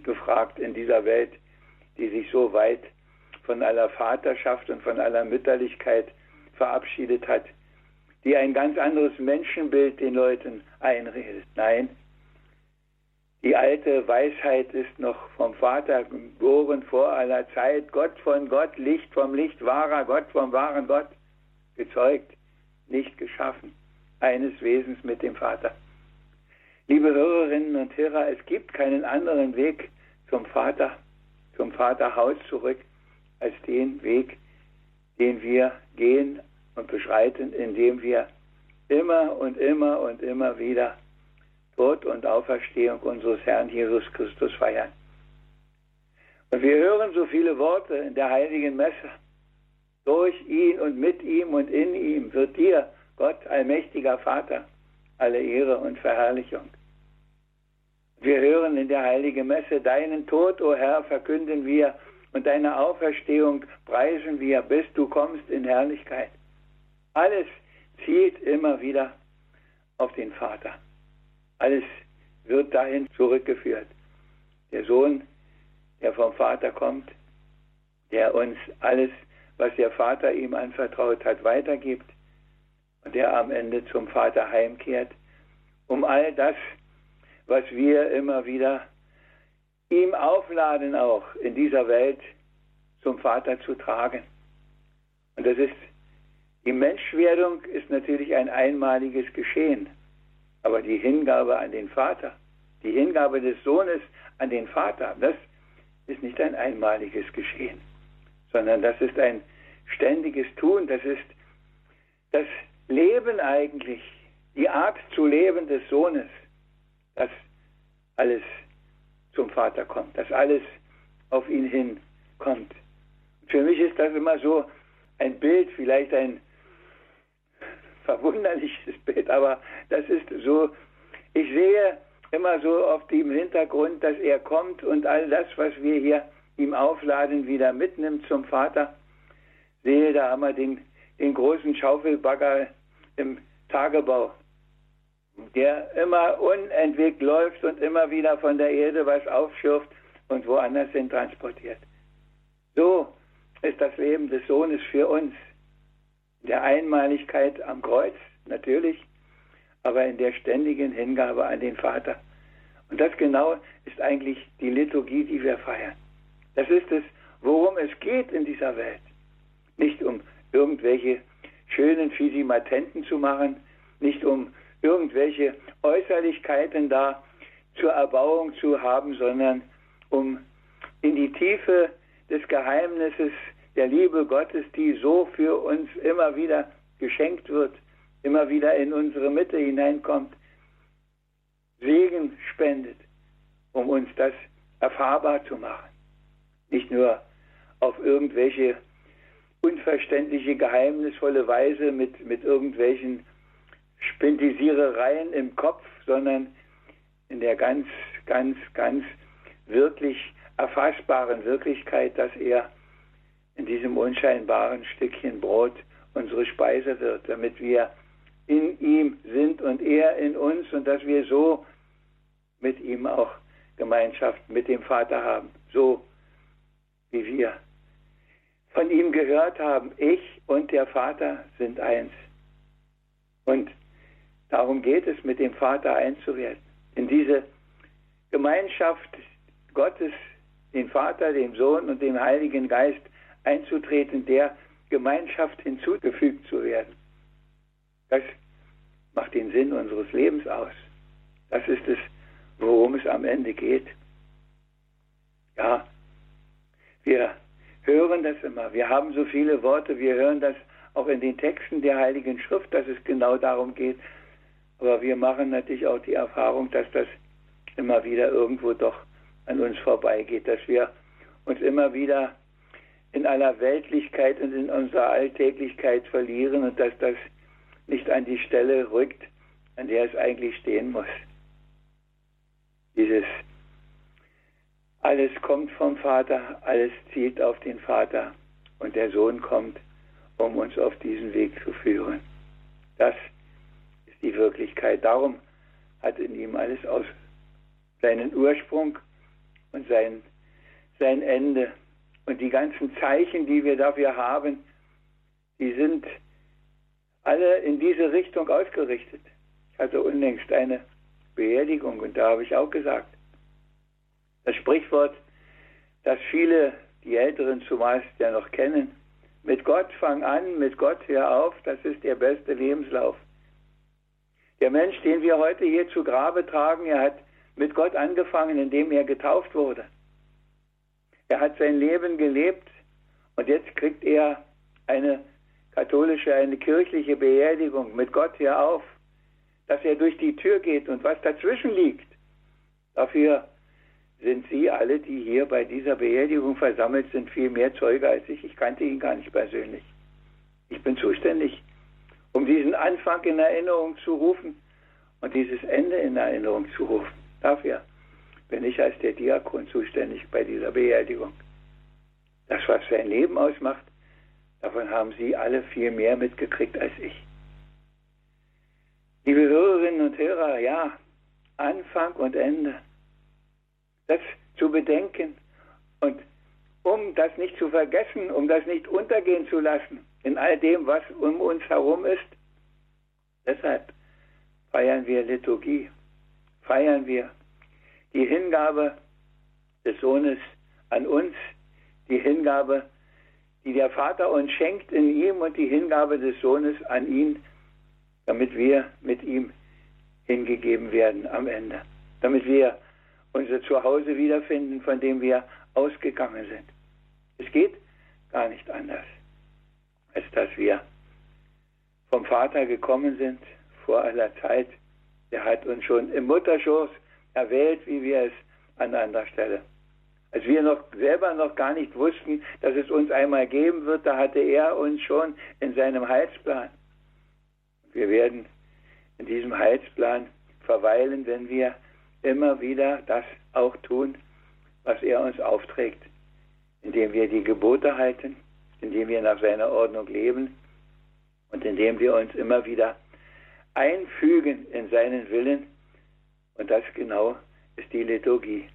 gefragt 0.03 0.59
in 0.59 0.75
dieser 0.75 1.05
Welt, 1.05 1.33
die 1.97 2.09
sich 2.09 2.31
so 2.31 2.53
weit 2.53 2.83
von 3.45 3.63
aller 3.63 3.89
Vaterschaft 3.91 4.69
und 4.69 4.83
von 4.83 5.01
aller 5.01 5.25
Mütterlichkeit 5.25 6.09
verabschiedet 6.55 7.27
hat, 7.27 7.45
die 8.25 8.37
ein 8.37 8.53
ganz 8.53 8.77
anderes 8.77 9.19
Menschenbild 9.19 9.99
den 10.01 10.15
Leuten 10.15 10.63
einredet. 10.81 11.45
Nein, 11.57 11.89
die 13.43 13.57
alte 13.57 14.07
Weisheit 14.07 14.73
ist 14.75 14.99
noch 14.99 15.31
vom 15.31 15.55
Vater 15.55 16.05
geboren 16.05 16.83
vor 16.83 17.09
aller 17.11 17.49
Zeit, 17.55 17.91
Gott 17.93 18.19
von 18.21 18.49
Gott, 18.49 18.77
Licht 18.77 19.13
vom 19.15 19.35
Licht, 19.35 19.65
wahrer 19.65 20.05
Gott 20.05 20.27
vom 20.33 20.53
wahren 20.53 20.87
Gott, 20.87 21.09
gezeugt, 21.77 22.37
nicht 22.89 23.17
geschaffen, 23.17 23.75
eines 24.21 24.61
Wesens 24.61 25.03
mit 25.03 25.23
dem 25.23 25.35
Vater. 25.35 25.75
Liebe 26.91 27.15
Hörerinnen 27.15 27.77
und 27.77 27.97
Hörer, 27.97 28.31
es 28.31 28.45
gibt 28.47 28.75
keinen 28.75 29.05
anderen 29.05 29.55
Weg 29.55 29.91
zum 30.29 30.45
Vater, 30.45 30.97
zum 31.57 31.71
Vaterhaus 31.71 32.35
zurück, 32.49 32.79
als 33.39 33.55
den 33.65 34.03
Weg, 34.03 34.39
den 35.21 35.41
wir 35.41 35.71
gehen 35.95 36.41
und 36.75 36.89
beschreiten, 36.89 37.53
indem 37.53 38.03
wir 38.03 38.27
immer 38.89 39.39
und 39.39 39.57
immer 39.57 40.01
und 40.01 40.21
immer 40.21 40.59
wieder 40.59 40.97
Tod 41.77 42.05
und 42.05 42.27
Auferstehung 42.27 42.99
unseres 42.99 43.39
Herrn 43.45 43.69
Jesus 43.69 44.03
Christus 44.13 44.53
feiern. 44.55 44.91
Und 46.51 46.61
wir 46.61 46.77
hören 46.77 47.15
so 47.15 47.25
viele 47.27 47.57
Worte 47.57 47.95
in 47.95 48.17
der 48.17 48.31
heiligen 48.31 48.75
Messe. 48.75 49.11
Durch 50.05 50.35
ihn 50.49 50.81
und 50.81 50.99
mit 50.99 51.23
ihm 51.23 51.55
und 51.55 51.71
in 51.71 51.95
ihm 51.95 52.33
wird 52.33 52.57
dir, 52.57 52.89
Gott, 53.15 53.47
allmächtiger 53.47 54.19
Vater, 54.19 54.65
alle 55.19 55.41
Ehre 55.41 55.79
und 55.79 55.97
Verherrlichung. 55.97 56.69
Wir 58.21 58.39
hören 58.39 58.77
in 58.77 58.89
der 58.89 59.03
heiligen 59.03 59.47
Messe, 59.47 59.81
deinen 59.81 60.27
Tod, 60.27 60.61
o 60.61 60.75
Herr, 60.75 61.03
verkünden 61.05 61.65
wir 61.65 61.95
und 62.33 62.47
deine 62.47 62.79
Auferstehung 62.79 63.65
preisen 63.87 64.39
wir, 64.39 64.61
bis 64.61 64.85
du 64.93 65.09
kommst 65.09 65.49
in 65.49 65.65
Herrlichkeit. 65.65 66.31
Alles 67.15 67.47
zielt 68.05 68.39
immer 68.43 68.81
wieder 68.81 69.15
auf 69.97 70.13
den 70.13 70.33
Vater. 70.33 70.75
Alles 71.59 71.85
wird 72.45 72.75
dahin 72.75 73.09
zurückgeführt. 73.17 73.87
Der 74.71 74.85
Sohn, 74.85 75.23
der 76.03 76.13
vom 76.13 76.35
Vater 76.35 76.73
kommt, 76.73 77.11
der 78.11 78.35
uns 78.35 78.57
alles, 78.81 79.11
was 79.57 79.75
der 79.77 79.91
Vater 79.93 80.33
ihm 80.33 80.55
anvertraut 80.55 81.25
hat, 81.25 81.43
weitergibt 81.43 82.11
und 83.05 83.15
der 83.15 83.35
am 83.35 83.51
Ende 83.51 83.83
zum 83.87 84.09
Vater 84.09 84.51
heimkehrt, 84.51 85.11
um 85.87 86.05
all 86.05 86.33
das, 86.35 86.57
was 87.51 87.65
wir 87.73 88.13
immer 88.13 88.47
wieder 88.47 88.87
ihm 89.89 90.15
aufladen, 90.15 90.95
auch 90.95 91.35
in 91.43 91.57
dieser 91.57 91.89
Welt 91.89 92.21
zum 93.03 93.19
Vater 93.19 93.61
zu 93.63 93.75
tragen. 93.75 94.23
Und 95.37 95.47
das 95.47 95.59
ist 95.59 95.75
die 96.65 96.73
Menschwerdung 96.73 97.63
ist 97.65 97.91
natürlich 97.91 98.37
ein 98.37 98.49
einmaliges 98.49 99.33
Geschehen, 99.33 99.89
aber 100.63 100.81
die 100.81 100.99
Hingabe 100.99 101.59
an 101.59 101.73
den 101.73 101.89
Vater, 101.89 102.37
die 102.85 102.93
Hingabe 102.93 103.41
des 103.41 103.57
Sohnes 103.65 104.01
an 104.39 104.51
den 104.51 104.69
Vater, 104.69 105.17
das 105.21 105.35
ist 106.07 106.23
nicht 106.23 106.41
ein 106.41 106.55
einmaliges 106.55 107.33
Geschehen, 107.33 107.81
sondern 108.53 108.81
das 108.81 109.01
ist 109.01 109.19
ein 109.19 109.41
ständiges 109.87 110.47
Tun, 110.55 110.87
das 110.87 111.03
ist 111.03 111.27
das 112.31 112.47
Leben 112.87 113.41
eigentlich, 113.41 114.03
die 114.55 114.69
Art 114.69 114.99
zu 115.15 115.27
leben 115.27 115.67
des 115.67 115.83
Sohnes, 115.89 116.29
dass 117.17 117.31
alles 118.17 118.43
zum 119.35 119.51
Vater 119.51 119.85
kommt, 119.85 120.17
dass 120.17 120.31
alles 120.33 120.63
auf 121.31 121.49
ihn 121.49 121.67
hin 121.67 122.01
kommt. 122.39 122.73
Für 123.49 123.63
mich 123.63 123.79
ist 123.79 123.99
das 123.99 124.15
immer 124.15 124.39
so 124.39 124.65
ein 125.19 125.39
Bild, 125.39 125.71
vielleicht 125.77 126.13
ein 126.15 126.41
verwunderliches 128.05 128.99
Bild, 129.05 129.29
aber 129.31 129.61
das 129.89 130.09
ist 130.09 130.29
so, 130.45 130.71
ich 131.35 131.49
sehe 131.51 131.99
immer 132.33 132.61
so 132.61 132.85
auf 132.87 133.07
dem 133.09 133.31
Hintergrund, 133.31 134.03
dass 134.03 134.17
er 134.19 134.39
kommt 134.39 134.83
und 134.83 135.07
all 135.07 135.29
das, 135.29 135.47
was 135.57 135.73
wir 135.81 135.97
hier 136.01 136.25
ihm 136.57 136.75
aufladen, 136.75 137.47
wieder 137.47 137.73
mitnimmt 137.73 138.27
zum 138.29 138.45
Vater. 138.45 138.95
Sehe, 139.83 140.13
da 140.13 140.31
haben 140.31 140.41
wir 140.41 140.53
den, 140.53 140.81
den 141.19 141.35
großen 141.35 141.75
Schaufelbagger 141.75 142.69
im 143.17 143.39
Tagebau. 143.69 144.33
Der 145.61 145.95
immer 145.95 146.41
unentwegt 146.41 147.21
läuft 147.21 147.63
und 147.65 147.83
immer 147.83 148.11
wieder 148.11 148.39
von 148.39 148.57
der 148.57 148.71
Erde 148.71 149.05
was 149.05 149.27
aufschürft 149.27 149.91
und 150.29 150.47
woanders 150.47 150.89
hin 150.93 151.11
transportiert. 151.11 151.77
So 152.77 153.07
ist 153.61 153.79
das 153.79 153.95
Leben 153.99 154.31
des 154.31 154.47
Sohnes 154.47 154.81
für 154.91 155.07
uns. 155.07 155.35
In 156.41 156.49
der 156.49 156.63
Einmaligkeit 156.63 157.61
am 157.61 157.83
Kreuz, 157.83 158.15
natürlich, 158.47 158.97
aber 159.83 160.07
in 160.07 160.17
der 160.17 160.33
ständigen 160.33 160.93
Hingabe 160.93 161.45
an 161.45 161.61
den 161.61 161.77
Vater. 161.77 162.19
Und 162.89 162.99
das 162.99 163.15
genau 163.19 163.59
ist 163.85 164.01
eigentlich 164.01 164.39
die 164.63 164.71
Liturgie, 164.71 165.25
die 165.25 165.43
wir 165.43 165.59
feiern. 165.59 165.93
Das 166.55 166.71
ist 166.71 166.91
es, 166.91 167.03
worum 167.43 167.77
es 167.77 167.91
geht 168.01 168.33
in 168.33 168.47
dieser 168.47 168.75
Welt. 168.79 169.03
Nicht 169.77 170.03
um 170.03 170.23
irgendwelche 170.53 171.21
schönen 171.67 172.11
Physimatenten 172.13 173.05
zu 173.05 173.19
machen, 173.19 173.57
nicht 174.01 174.25
um 174.25 174.55
irgendwelche 174.83 175.55
Äußerlichkeiten 175.83 176.89
da 176.89 177.23
zur 177.75 177.93
Erbauung 177.93 178.55
zu 178.57 178.81
haben, 178.81 179.15
sondern 179.15 179.63
um 180.09 180.39
in 181.03 181.17
die 181.17 181.33
Tiefe 181.33 181.91
des 182.29 182.47
Geheimnisses 182.49 183.33
der 183.77 183.87
Liebe 183.87 184.27
Gottes, 184.27 184.65
die 184.77 184.95
so 184.95 185.29
für 185.35 185.57
uns 185.57 185.89
immer 186.03 186.35
wieder 186.37 186.71
geschenkt 186.99 187.49
wird, 187.49 187.75
immer 188.23 188.49
wieder 188.49 188.75
in 188.77 188.93
unsere 188.93 189.31
Mitte 189.31 189.57
hineinkommt, 189.57 190.35
Segen 191.81 192.37
spendet, 192.53 192.99
um 193.73 193.89
uns 193.89 194.09
das 194.17 194.33
erfahrbar 194.81 195.45
zu 195.47 195.57
machen. 195.57 195.89
Nicht 196.69 196.91
nur 196.91 197.23
auf 197.81 197.99
irgendwelche 197.99 198.77
unverständliche, 199.63 200.57
geheimnisvolle 200.57 201.47
Weise 201.47 201.93
mit, 201.93 202.25
mit 202.25 202.45
irgendwelchen 202.45 203.25
Spintisierereien 204.01 205.33
im 205.33 205.55
Kopf, 205.57 205.83
sondern 206.07 206.55
in 207.29 207.41
der 207.41 207.57
ganz, 207.57 207.87
ganz, 208.27 208.57
ganz 208.75 209.05
wirklich 209.67 210.17
erfassbaren 210.57 211.45
Wirklichkeit, 211.45 212.19
dass 212.19 212.35
er 212.37 212.71
in 213.57 213.67
diesem 213.67 213.97
unscheinbaren 213.97 214.85
Stückchen 214.85 215.41
Brot 215.41 215.75
unsere 216.15 216.45
Speise 216.47 216.99
wird, 216.99 217.29
damit 217.29 217.61
wir 217.61 217.91
in 218.47 218.79
ihm 218.81 219.19
sind 219.25 219.63
und 219.63 219.81
er 219.81 220.17
in 220.17 220.37
uns 220.37 220.73
und 220.73 220.87
dass 220.87 221.05
wir 221.07 221.25
so 221.27 221.65
mit 222.61 222.81
ihm 222.81 223.07
auch 223.07 223.31
Gemeinschaft 223.77 224.49
mit 224.49 224.69
dem 224.69 224.83
Vater 224.83 225.23
haben, 225.23 225.51
so 225.73 226.05
wie 227.11 227.25
wir 227.25 227.55
von 228.73 228.91
ihm 228.91 229.13
gehört 229.13 229.59
haben, 229.59 229.93
ich 229.97 230.21
und 230.47 230.71
der 230.71 230.87
Vater 230.87 231.45
sind 231.59 231.81
eins. 231.81 232.13
Und 233.45 233.71
darum 234.51 234.83
geht 234.83 235.07
es, 235.07 235.23
mit 235.25 235.39
dem 235.39 235.55
Vater 235.55 235.95
einzuwerden, 235.95 236.63
in 236.95 237.09
diese 237.09 237.45
Gemeinschaft 238.31 239.09
Gottes, 239.75 240.13
den 240.73 240.89
Vater, 240.89 241.33
dem 241.33 241.55
Sohn 241.57 241.89
und 241.89 242.01
dem 242.01 242.19
Heiligen 242.19 242.69
Geist 242.69 243.01
einzutreten, 243.45 244.25
der 244.27 244.57
Gemeinschaft 244.89 245.61
hinzugefügt 245.63 246.47
zu 246.49 246.63
werden. 246.63 246.95
Das 248.09 248.23
macht 249.15 249.35
den 249.35 249.51
Sinn 249.53 249.73
unseres 249.73 250.11
Lebens 250.13 250.47
aus. 250.47 250.73
Das 251.51 251.67
ist 251.67 251.87
es, 251.87 251.99
worum 252.59 252.95
es 252.95 253.07
am 253.07 253.25
Ende 253.25 253.53
geht. 253.53 253.87
Ja, 255.57 255.87
wir 257.05 257.31
hören 257.83 258.23
das 258.23 258.37
immer. 258.43 258.73
Wir 258.73 258.89
haben 258.89 259.13
so 259.15 259.25
viele 259.25 259.63
Worte, 259.63 259.99
wir 259.99 260.15
hören 260.15 260.41
das 260.41 260.55
auch 260.95 261.07
in 261.07 261.21
den 261.21 261.37
Texten 261.37 261.83
der 261.83 261.97
Heiligen 261.97 262.39
Schrift, 262.41 262.73
dass 262.75 262.87
es 262.87 263.03
genau 263.05 263.37
darum 263.37 263.75
geht. 263.75 263.99
Aber 264.81 265.03
wir 265.03 265.15
machen 265.15 265.51
natürlich 265.51 265.87
auch 265.87 265.99
die 266.01 266.15
Erfahrung, 266.15 266.71
dass 266.71 266.87
das 266.93 267.07
immer 267.77 268.03
wieder 268.03 268.31
irgendwo 268.31 268.73
doch 268.73 268.97
an 269.47 269.61
uns 269.61 269.79
vorbeigeht, 269.79 270.49
dass 270.49 270.61
wir 270.67 270.91
uns 271.45 271.61
immer 271.61 271.93
wieder 271.93 272.35
in 273.13 273.27
aller 273.27 273.59
Weltlichkeit 273.61 274.41
und 274.41 274.55
in 274.55 274.71
unserer 274.71 275.11
Alltäglichkeit 275.11 276.07
verlieren 276.09 276.65
und 276.65 276.79
dass 276.79 276.93
das 276.99 277.17
nicht 277.87 278.09
an 278.09 278.25
die 278.25 278.39
Stelle 278.39 278.91
rückt, 278.91 279.23
an 279.77 279.89
der 279.89 280.05
es 280.05 280.17
eigentlich 280.17 280.57
stehen 280.59 280.93
muss. 280.93 281.07
Dieses 282.97 283.25
alles 285.03 285.31
kommt 285.43 285.71
vom 285.73 285.97
Vater, 285.97 286.61
alles 286.63 286.93
zielt 287.13 287.41
auf 287.41 287.59
den 287.61 287.79
Vater 287.81 288.33
und 288.79 288.95
der 288.95 289.11
Sohn 289.11 289.41
kommt, 289.41 289.79
um 290.37 290.57
uns 290.57 290.79
auf 290.79 290.95
diesen 290.99 291.33
Weg 291.35 291.53
zu 291.65 291.73
führen. 291.73 292.21
Das 292.99 293.15
ist 293.15 293.40
die 294.23 294.35
Wirklichkeit. 294.35 295.05
Darum 295.05 295.37
hat 296.03 296.19
in 296.19 296.35
ihm 296.35 296.57
alles 296.57 296.85
aus 296.87 297.05
seinen 298.01 298.35
Ursprung 298.35 298.99
und 299.73 299.87
sein, 299.89 300.23
sein 300.99 301.23
Ende. 301.23 301.73
Und 302.27 302.41
die 302.41 302.51
ganzen 302.51 302.95
Zeichen, 302.99 303.47
die 303.47 303.65
wir 303.65 303.77
dafür 303.77 304.17
haben, 304.17 304.65
die 305.59 305.73
sind 305.75 306.07
alle 307.23 307.59
in 307.59 307.79
diese 307.79 308.13
Richtung 308.13 308.49
ausgerichtet. 308.49 309.21
Ich 309.73 309.79
hatte 309.79 310.03
unlängst 310.03 310.51
eine 310.53 310.81
Beerdigung 311.35 312.01
und 312.01 312.17
da 312.17 312.31
habe 312.31 312.43
ich 312.43 312.55
auch 312.55 312.71
gesagt, 312.71 313.15
das 314.45 314.55
Sprichwort, 314.57 315.15
das 316.05 316.19
viele, 316.31 316.73
die 317.05 317.17
Älteren 317.17 317.63
zumeist 317.63 318.09
ja 318.19 318.31
noch 318.31 318.51
kennen, 318.51 318.95
mit 319.43 319.65
Gott 319.65 319.91
fang 319.99 320.23
an, 320.23 320.59
mit 320.59 320.77
Gott 320.77 320.99
hör 321.07 321.45
auf, 321.45 321.55
das 321.65 321.79
ist 321.85 322.03
der 322.05 322.15
beste 322.15 322.55
Lebenslauf. 322.55 323.17
Der 324.61 324.71
Mensch, 324.71 325.01
den 325.03 325.23
wir 325.23 325.39
heute 325.39 325.65
hier 325.65 325.89
zu 325.89 326.05
Grabe 326.05 326.45
tragen, 326.45 326.87
er 326.87 327.01
hat 327.01 327.19
mit 327.57 327.75
Gott 327.75 327.97
angefangen, 327.97 328.59
indem 328.59 328.93
er 328.93 329.05
getauft 329.05 329.55
wurde. 329.55 329.85
Er 331.29 331.41
hat 331.41 331.57
sein 331.59 331.79
Leben 331.79 332.19
gelebt 332.19 332.69
und 333.37 333.49
jetzt 333.49 333.75
kriegt 333.77 334.05
er 334.05 334.45
eine 334.87 335.25
katholische, 335.73 336.35
eine 336.35 336.57
kirchliche 336.57 337.17
Beerdigung 337.17 337.95
mit 337.95 338.13
Gott 338.13 338.33
hier 338.37 338.59
auf, 338.59 338.83
dass 339.67 339.83
er 339.85 339.95
durch 339.95 340.17
die 340.19 340.37
Tür 340.37 340.59
geht 340.59 340.89
und 340.89 341.03
was 341.05 341.21
dazwischen 341.23 341.71
liegt. 341.75 342.07
Dafür 342.95 343.49
sind 344.21 344.45
Sie 344.51 344.69
alle, 344.69 344.99
die 344.99 345.23
hier 345.23 345.47
bei 345.47 345.65
dieser 345.65 345.97
Beerdigung 345.97 346.57
versammelt 346.57 347.11
sind, 347.13 347.31
viel 347.31 347.49
mehr 347.49 347.73
Zeuge 347.75 348.09
als 348.09 348.29
ich. 348.29 348.45
Ich 348.45 348.57
kannte 348.57 348.85
ihn 348.85 348.99
gar 348.99 349.15
nicht 349.15 349.33
persönlich. 349.33 349.85
Ich 350.69 350.83
bin 350.83 350.97
zuständig, 350.97 351.63
um 352.33 352.47
diesen 352.47 352.75
Anfang 352.75 353.23
in 353.25 353.39
Erinnerung 353.39 353.97
zu 353.99 354.15
rufen 354.15 354.61
und 355.21 355.35
dieses 355.35 355.63
Ende 355.65 355.97
in 355.97 356.17
Erinnerung 356.17 356.67
zu 356.77 356.85
rufen. 356.85 357.13
Dafür 357.41 357.83
bin 358.49 358.65
ich 358.65 358.81
als 358.81 358.99
der 358.99 359.13
Diakon 359.13 359.67
zuständig 359.69 360.27
bei 360.31 360.45
dieser 360.45 360.71
Beerdigung. 360.71 361.33
Das, 362.49 362.61
was 362.67 362.83
sein 362.91 363.09
Leben 363.09 363.39
ausmacht, 363.39 363.85
davon 364.61 364.91
haben 364.91 365.13
Sie 365.19 365.37
alle 365.37 365.63
viel 365.63 365.91
mehr 365.91 366.17
mitgekriegt 366.17 366.77
als 366.79 366.93
ich. 367.01 367.15
Liebe 369.25 369.43
Hörerinnen 369.43 370.09
und 370.09 370.19
Hörer, 370.19 370.59
ja, 370.59 370.93
Anfang 371.57 372.13
und 372.15 372.35
Ende 372.35 372.75
das 374.07 374.21
zu 374.57 374.71
bedenken 374.71 375.37
und 376.01 376.21
um 376.83 377.15
das 377.15 377.37
nicht 377.37 377.57
zu 377.59 377.69
vergessen, 377.69 378.31
um 378.31 378.49
das 378.49 378.67
nicht 378.67 378.89
untergehen 378.89 379.47
zu 379.49 379.61
lassen 379.61 380.05
in 380.23 380.39
all 380.39 380.57
dem, 380.59 380.87
was 380.87 381.03
um 381.19 381.41
uns 381.41 381.63
herum 381.69 382.05
ist. 382.05 382.27
Deshalb 383.47 383.93
feiern 384.71 385.07
wir 385.07 385.23
Liturgie, 385.23 385.91
feiern 386.63 387.07
wir 387.07 387.31
die 388.13 388.27
Hingabe 388.27 388.97
des 389.85 389.99
Sohnes 390.01 390.39
an 390.91 391.07
uns, 391.07 391.35
die 392.09 392.19
Hingabe, 392.19 392.89
die 393.65 393.73
der 393.73 393.91
Vater 393.91 394.31
uns 394.31 394.51
schenkt 394.53 394.93
in 394.93 395.17
ihm 395.17 395.37
und 395.37 395.57
die 395.57 395.69
Hingabe 395.69 396.19
des 396.19 396.39
Sohnes 396.41 396.83
an 396.85 397.07
ihn, 397.07 397.43
damit 398.27 398.55
wir 398.55 398.87
mit 399.01 399.23
ihm 399.23 399.53
hingegeben 400.27 400.93
werden 400.93 401.27
am 401.27 401.47
Ende, 401.47 401.83
damit 402.21 402.45
wir 402.45 402.79
unser 403.33 403.63
Zuhause 403.63 404.17
wiederfinden, 404.17 404.81
von 404.81 405.01
dem 405.01 405.21
wir 405.21 405.45
ausgegangen 405.75 406.47
sind. 406.49 406.69
Es 407.39 407.51
geht 407.53 407.75
gar 408.33 408.49
nicht 408.49 408.69
anders, 408.71 409.05
als 410.15 410.25
dass 410.33 410.49
wir 410.57 410.81
vom 412.11 412.25
Vater 412.25 412.67
gekommen 412.67 413.17
sind 413.19 413.41
vor 413.85 414.03
aller 414.03 414.35
Zeit. 414.37 414.69
Er 415.31 415.45
hat 415.45 415.65
uns 415.67 415.85
schon 415.85 416.13
im 416.13 416.27
Mutterschoß 416.27 416.91
erwählt, 417.35 417.87
wie 417.87 418.03
wir 418.03 418.25
es 418.25 418.33
an 418.79 418.95
anderer 418.95 419.27
Stelle. 419.27 419.63
Als 420.33 420.45
wir 420.45 420.63
noch 420.63 420.85
selber 420.97 421.35
noch 421.35 421.55
gar 421.57 421.75
nicht 421.75 421.95
wussten, 421.97 422.43
dass 422.61 422.75
es 422.77 422.91
uns 422.91 423.11
einmal 423.11 423.47
geben 423.47 423.85
wird, 423.85 424.07
da 424.07 424.17
hatte 424.17 424.39
er 424.39 424.77
uns 424.77 425.01
schon 425.03 425.35
in 425.59 425.75
seinem 425.75 426.09
Heilsplan. 426.09 426.71
Wir 427.93 428.09
werden 428.09 428.47
in 429.19 429.27
diesem 429.27 429.57
Heilsplan 429.57 430.27
verweilen, 430.61 431.27
wenn 431.27 431.49
wir 431.49 431.75
immer 432.23 432.61
wieder 432.61 433.03
das 433.07 433.25
auch 433.53 433.77
tun, 433.79 434.17
was 434.85 435.03
er 435.03 435.21
uns 435.21 435.41
aufträgt, 435.41 436.03
indem 436.83 437.13
wir 437.13 437.29
die 437.29 437.43
Gebote 437.43 437.97
halten, 437.97 438.37
indem 438.81 439.09
wir 439.09 439.23
nach 439.23 439.41
seiner 439.41 439.71
Ordnung 439.71 440.07
leben 440.07 440.57
und 441.51 441.65
indem 441.65 441.99
wir 441.99 442.15
uns 442.15 442.35
immer 442.35 442.65
wieder 442.65 442.97
einfügen 443.75 444.67
in 444.73 444.89
seinen 444.91 445.31
Willen. 445.31 445.67
Und 446.55 446.71
das 446.71 446.85
genau 446.95 447.37
ist 447.77 447.93
die 447.93 448.03
Liturgie. 448.03 448.69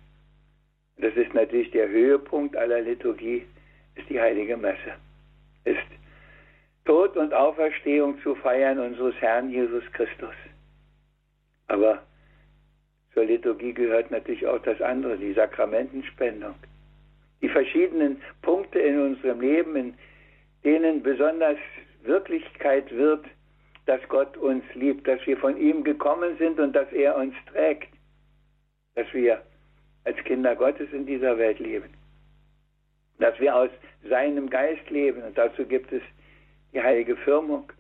Das 0.98 1.14
ist 1.16 1.34
natürlich 1.34 1.72
der 1.72 1.90
Höhepunkt 1.90 2.56
aller 2.56 2.82
Liturgie, 2.82 3.46
ist 3.96 4.10
die 4.10 4.20
heilige 4.20 4.58
Messe. 4.58 4.94
Ist 5.66 5.80
Tod 6.86 7.18
und 7.18 7.34
Auferstehung 7.34 8.20
zu 8.22 8.36
feiern 8.36 8.80
unseres 8.80 9.16
Herrn 9.20 9.50
Jesus 9.50 9.84
Christus. 9.94 10.36
Aber 11.68 12.04
zur 13.14 13.26
Liturgie 13.26 13.74
gehört 13.74 14.12
natürlich 14.12 14.46
auch 14.46 14.62
das 14.62 14.82
andere, 14.82 15.18
die 15.18 15.34
Sakramentenspendung. 15.34 16.56
Die 17.42 17.50
verschiedenen 17.50 18.22
Punkte 18.42 18.80
in 18.80 19.00
unserem 19.00 19.42
Leben, 19.42 19.76
in 19.76 19.94
denen 20.64 21.04
besonders 21.04 21.58
Wirklichkeit 22.04 22.92
wird, 22.92 23.26
dass 23.86 24.02
Gott 24.08 24.36
uns 24.38 24.64
liebt, 24.74 25.08
dass 25.08 25.26
wir 25.28 25.38
von 25.38 25.58
ihm 25.58 25.84
gekommen 25.84 26.38
sind 26.38 26.60
und 26.60 26.74
dass 26.76 26.92
er 26.92 27.16
uns 27.16 27.36
trägt, 27.52 27.90
dass 28.96 29.12
wir 29.14 29.42
als 30.06 30.18
Kinder 30.24 30.56
Gottes 30.56 30.92
in 30.92 31.06
dieser 31.06 31.38
Welt 31.38 31.60
leben, 31.60 31.90
dass 33.20 33.40
wir 33.40 33.56
aus 33.56 33.70
seinem 34.08 34.50
Geist 34.50 34.90
leben. 34.90 35.22
Und 35.24 35.38
dazu 35.38 35.66
gibt 35.66 35.92
es 35.92 36.02
die 36.74 36.82
heilige 36.82 37.16
Firmung, 37.16 37.72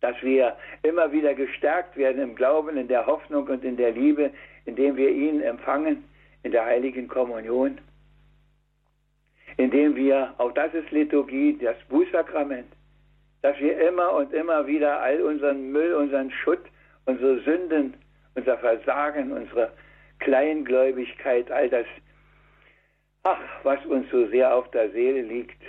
dass 0.00 0.20
wir 0.22 0.56
immer 0.82 1.12
wieder 1.12 1.34
gestärkt 1.34 1.96
werden 1.96 2.22
im 2.22 2.34
Glauben, 2.34 2.76
in 2.76 2.88
der 2.88 3.06
Hoffnung 3.06 3.46
und 3.48 3.64
in 3.64 3.76
der 3.76 3.92
Liebe, 3.92 4.30
indem 4.64 4.96
wir 4.96 5.10
ihn 5.10 5.40
empfangen 5.40 6.04
in 6.42 6.52
der 6.52 6.64
heiligen 6.64 7.08
Kommunion, 7.08 7.78
indem 9.58 9.96
wir, 9.96 10.34
auch 10.38 10.52
das 10.52 10.72
ist 10.72 10.90
Liturgie, 10.90 11.58
das 11.60 11.76
Bußsakrament, 11.88 12.72
dass 13.42 13.58
wir 13.58 13.78
immer 13.88 14.14
und 14.14 14.32
immer 14.32 14.66
wieder 14.66 15.00
all 15.00 15.20
unseren 15.20 15.70
Müll, 15.72 15.94
unseren 15.94 16.30
Schutt, 16.30 16.62
unsere 17.04 17.40
Sünden, 17.40 17.94
unser 18.34 18.56
Versagen, 18.58 19.32
unsere 19.32 19.72
Kleingläubigkeit, 20.20 21.50
all 21.50 21.68
das, 21.68 21.86
ach, 23.24 23.40
was 23.64 23.84
uns 23.86 24.08
so 24.10 24.26
sehr 24.28 24.54
auf 24.54 24.70
der 24.70 24.90
Seele 24.90 25.22
liegt, 25.22 25.60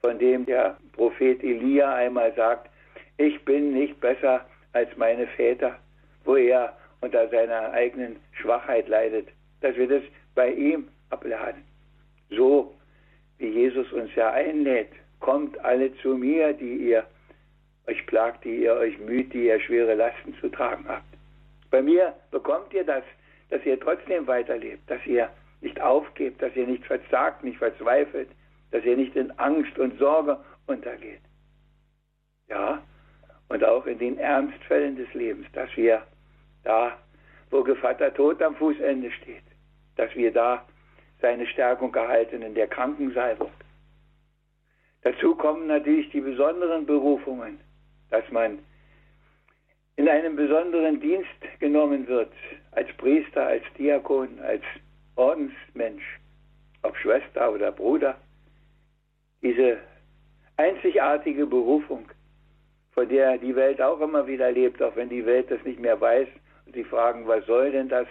von 0.00 0.18
dem 0.18 0.46
der 0.46 0.76
Prophet 0.92 1.42
Elia 1.42 1.92
einmal 1.92 2.32
sagt, 2.34 2.70
ich 3.18 3.44
bin 3.44 3.72
nicht 3.72 4.00
besser 4.00 4.46
als 4.72 4.96
meine 4.96 5.26
Väter, 5.26 5.76
wo 6.24 6.36
er 6.36 6.76
unter 7.00 7.28
seiner 7.28 7.72
eigenen 7.72 8.16
Schwachheit 8.32 8.86
leidet, 8.88 9.28
dass 9.60 9.74
wir 9.74 9.88
das 9.88 10.02
bei 10.36 10.52
ihm 10.52 10.88
abladen. 11.10 11.64
Jesus 13.76 13.92
uns 13.92 14.14
ja 14.14 14.32
einlädt, 14.32 14.88
kommt 15.20 15.62
alle 15.62 15.94
zu 15.98 16.16
mir, 16.16 16.54
die 16.54 16.76
ihr 16.76 17.04
euch 17.86 18.06
plagt, 18.06 18.44
die 18.44 18.62
ihr 18.62 18.74
euch 18.74 18.98
müht, 18.98 19.34
die 19.34 19.46
ihr 19.46 19.60
schwere 19.60 19.94
Lasten 19.94 20.34
zu 20.40 20.48
tragen 20.48 20.86
habt. 20.88 21.04
Bei 21.70 21.82
mir 21.82 22.14
bekommt 22.30 22.72
ihr 22.72 22.84
das, 22.84 23.04
dass 23.50 23.64
ihr 23.66 23.78
trotzdem 23.78 24.26
weiterlebt, 24.26 24.90
dass 24.90 25.04
ihr 25.06 25.28
nicht 25.60 25.78
aufgebt, 25.80 26.40
dass 26.40 26.56
ihr 26.56 26.66
nicht 26.66 26.86
verzagt, 26.86 27.44
nicht 27.44 27.58
verzweifelt, 27.58 28.30
dass 28.70 28.82
ihr 28.84 28.96
nicht 28.96 29.14
in 29.14 29.30
Angst 29.38 29.78
und 29.78 29.98
Sorge 29.98 30.38
untergeht. 30.66 31.20
Ja, 32.48 32.82
und 33.48 33.62
auch 33.62 33.84
in 33.86 33.98
den 33.98 34.18
Ernstfällen 34.18 34.96
des 34.96 35.12
Lebens, 35.12 35.46
dass 35.52 35.68
wir 35.76 36.02
da, 36.64 36.96
wo 37.50 37.62
Gevatter 37.62 38.12
Tod 38.14 38.42
am 38.42 38.56
Fußende 38.56 39.10
steht, 39.12 39.44
dass 39.96 40.14
wir 40.16 40.32
da 40.32 40.64
seine 41.20 41.46
Stärkung 41.46 41.94
erhalten 41.94 42.40
in 42.42 42.54
der 42.54 42.68
Krankensalbung. 42.68 43.50
Dazu 45.02 45.34
kommen 45.34 45.66
natürlich 45.66 46.10
die 46.10 46.20
besonderen 46.20 46.86
Berufungen, 46.86 47.60
dass 48.10 48.28
man 48.30 48.58
in 49.96 50.08
einen 50.08 50.36
besonderen 50.36 51.00
Dienst 51.00 51.28
genommen 51.58 52.06
wird, 52.06 52.32
als 52.72 52.92
Priester, 52.98 53.46
als 53.46 53.64
Diakon, 53.78 54.38
als 54.40 54.62
Ordensmensch, 55.16 56.04
ob 56.82 56.96
Schwester 56.96 57.52
oder 57.52 57.72
Bruder. 57.72 58.16
Diese 59.42 59.78
einzigartige 60.56 61.46
Berufung, 61.46 62.08
von 62.92 63.08
der 63.08 63.38
die 63.38 63.56
Welt 63.56 63.80
auch 63.80 64.00
immer 64.00 64.26
wieder 64.26 64.50
lebt, 64.52 64.82
auch 64.82 64.96
wenn 64.96 65.08
die 65.08 65.24
Welt 65.24 65.50
das 65.50 65.62
nicht 65.64 65.80
mehr 65.80 66.00
weiß 66.00 66.28
und 66.66 66.74
sie 66.74 66.84
fragen, 66.84 67.26
was 67.26 67.44
soll 67.46 67.72
denn 67.72 67.88
das, 67.88 68.06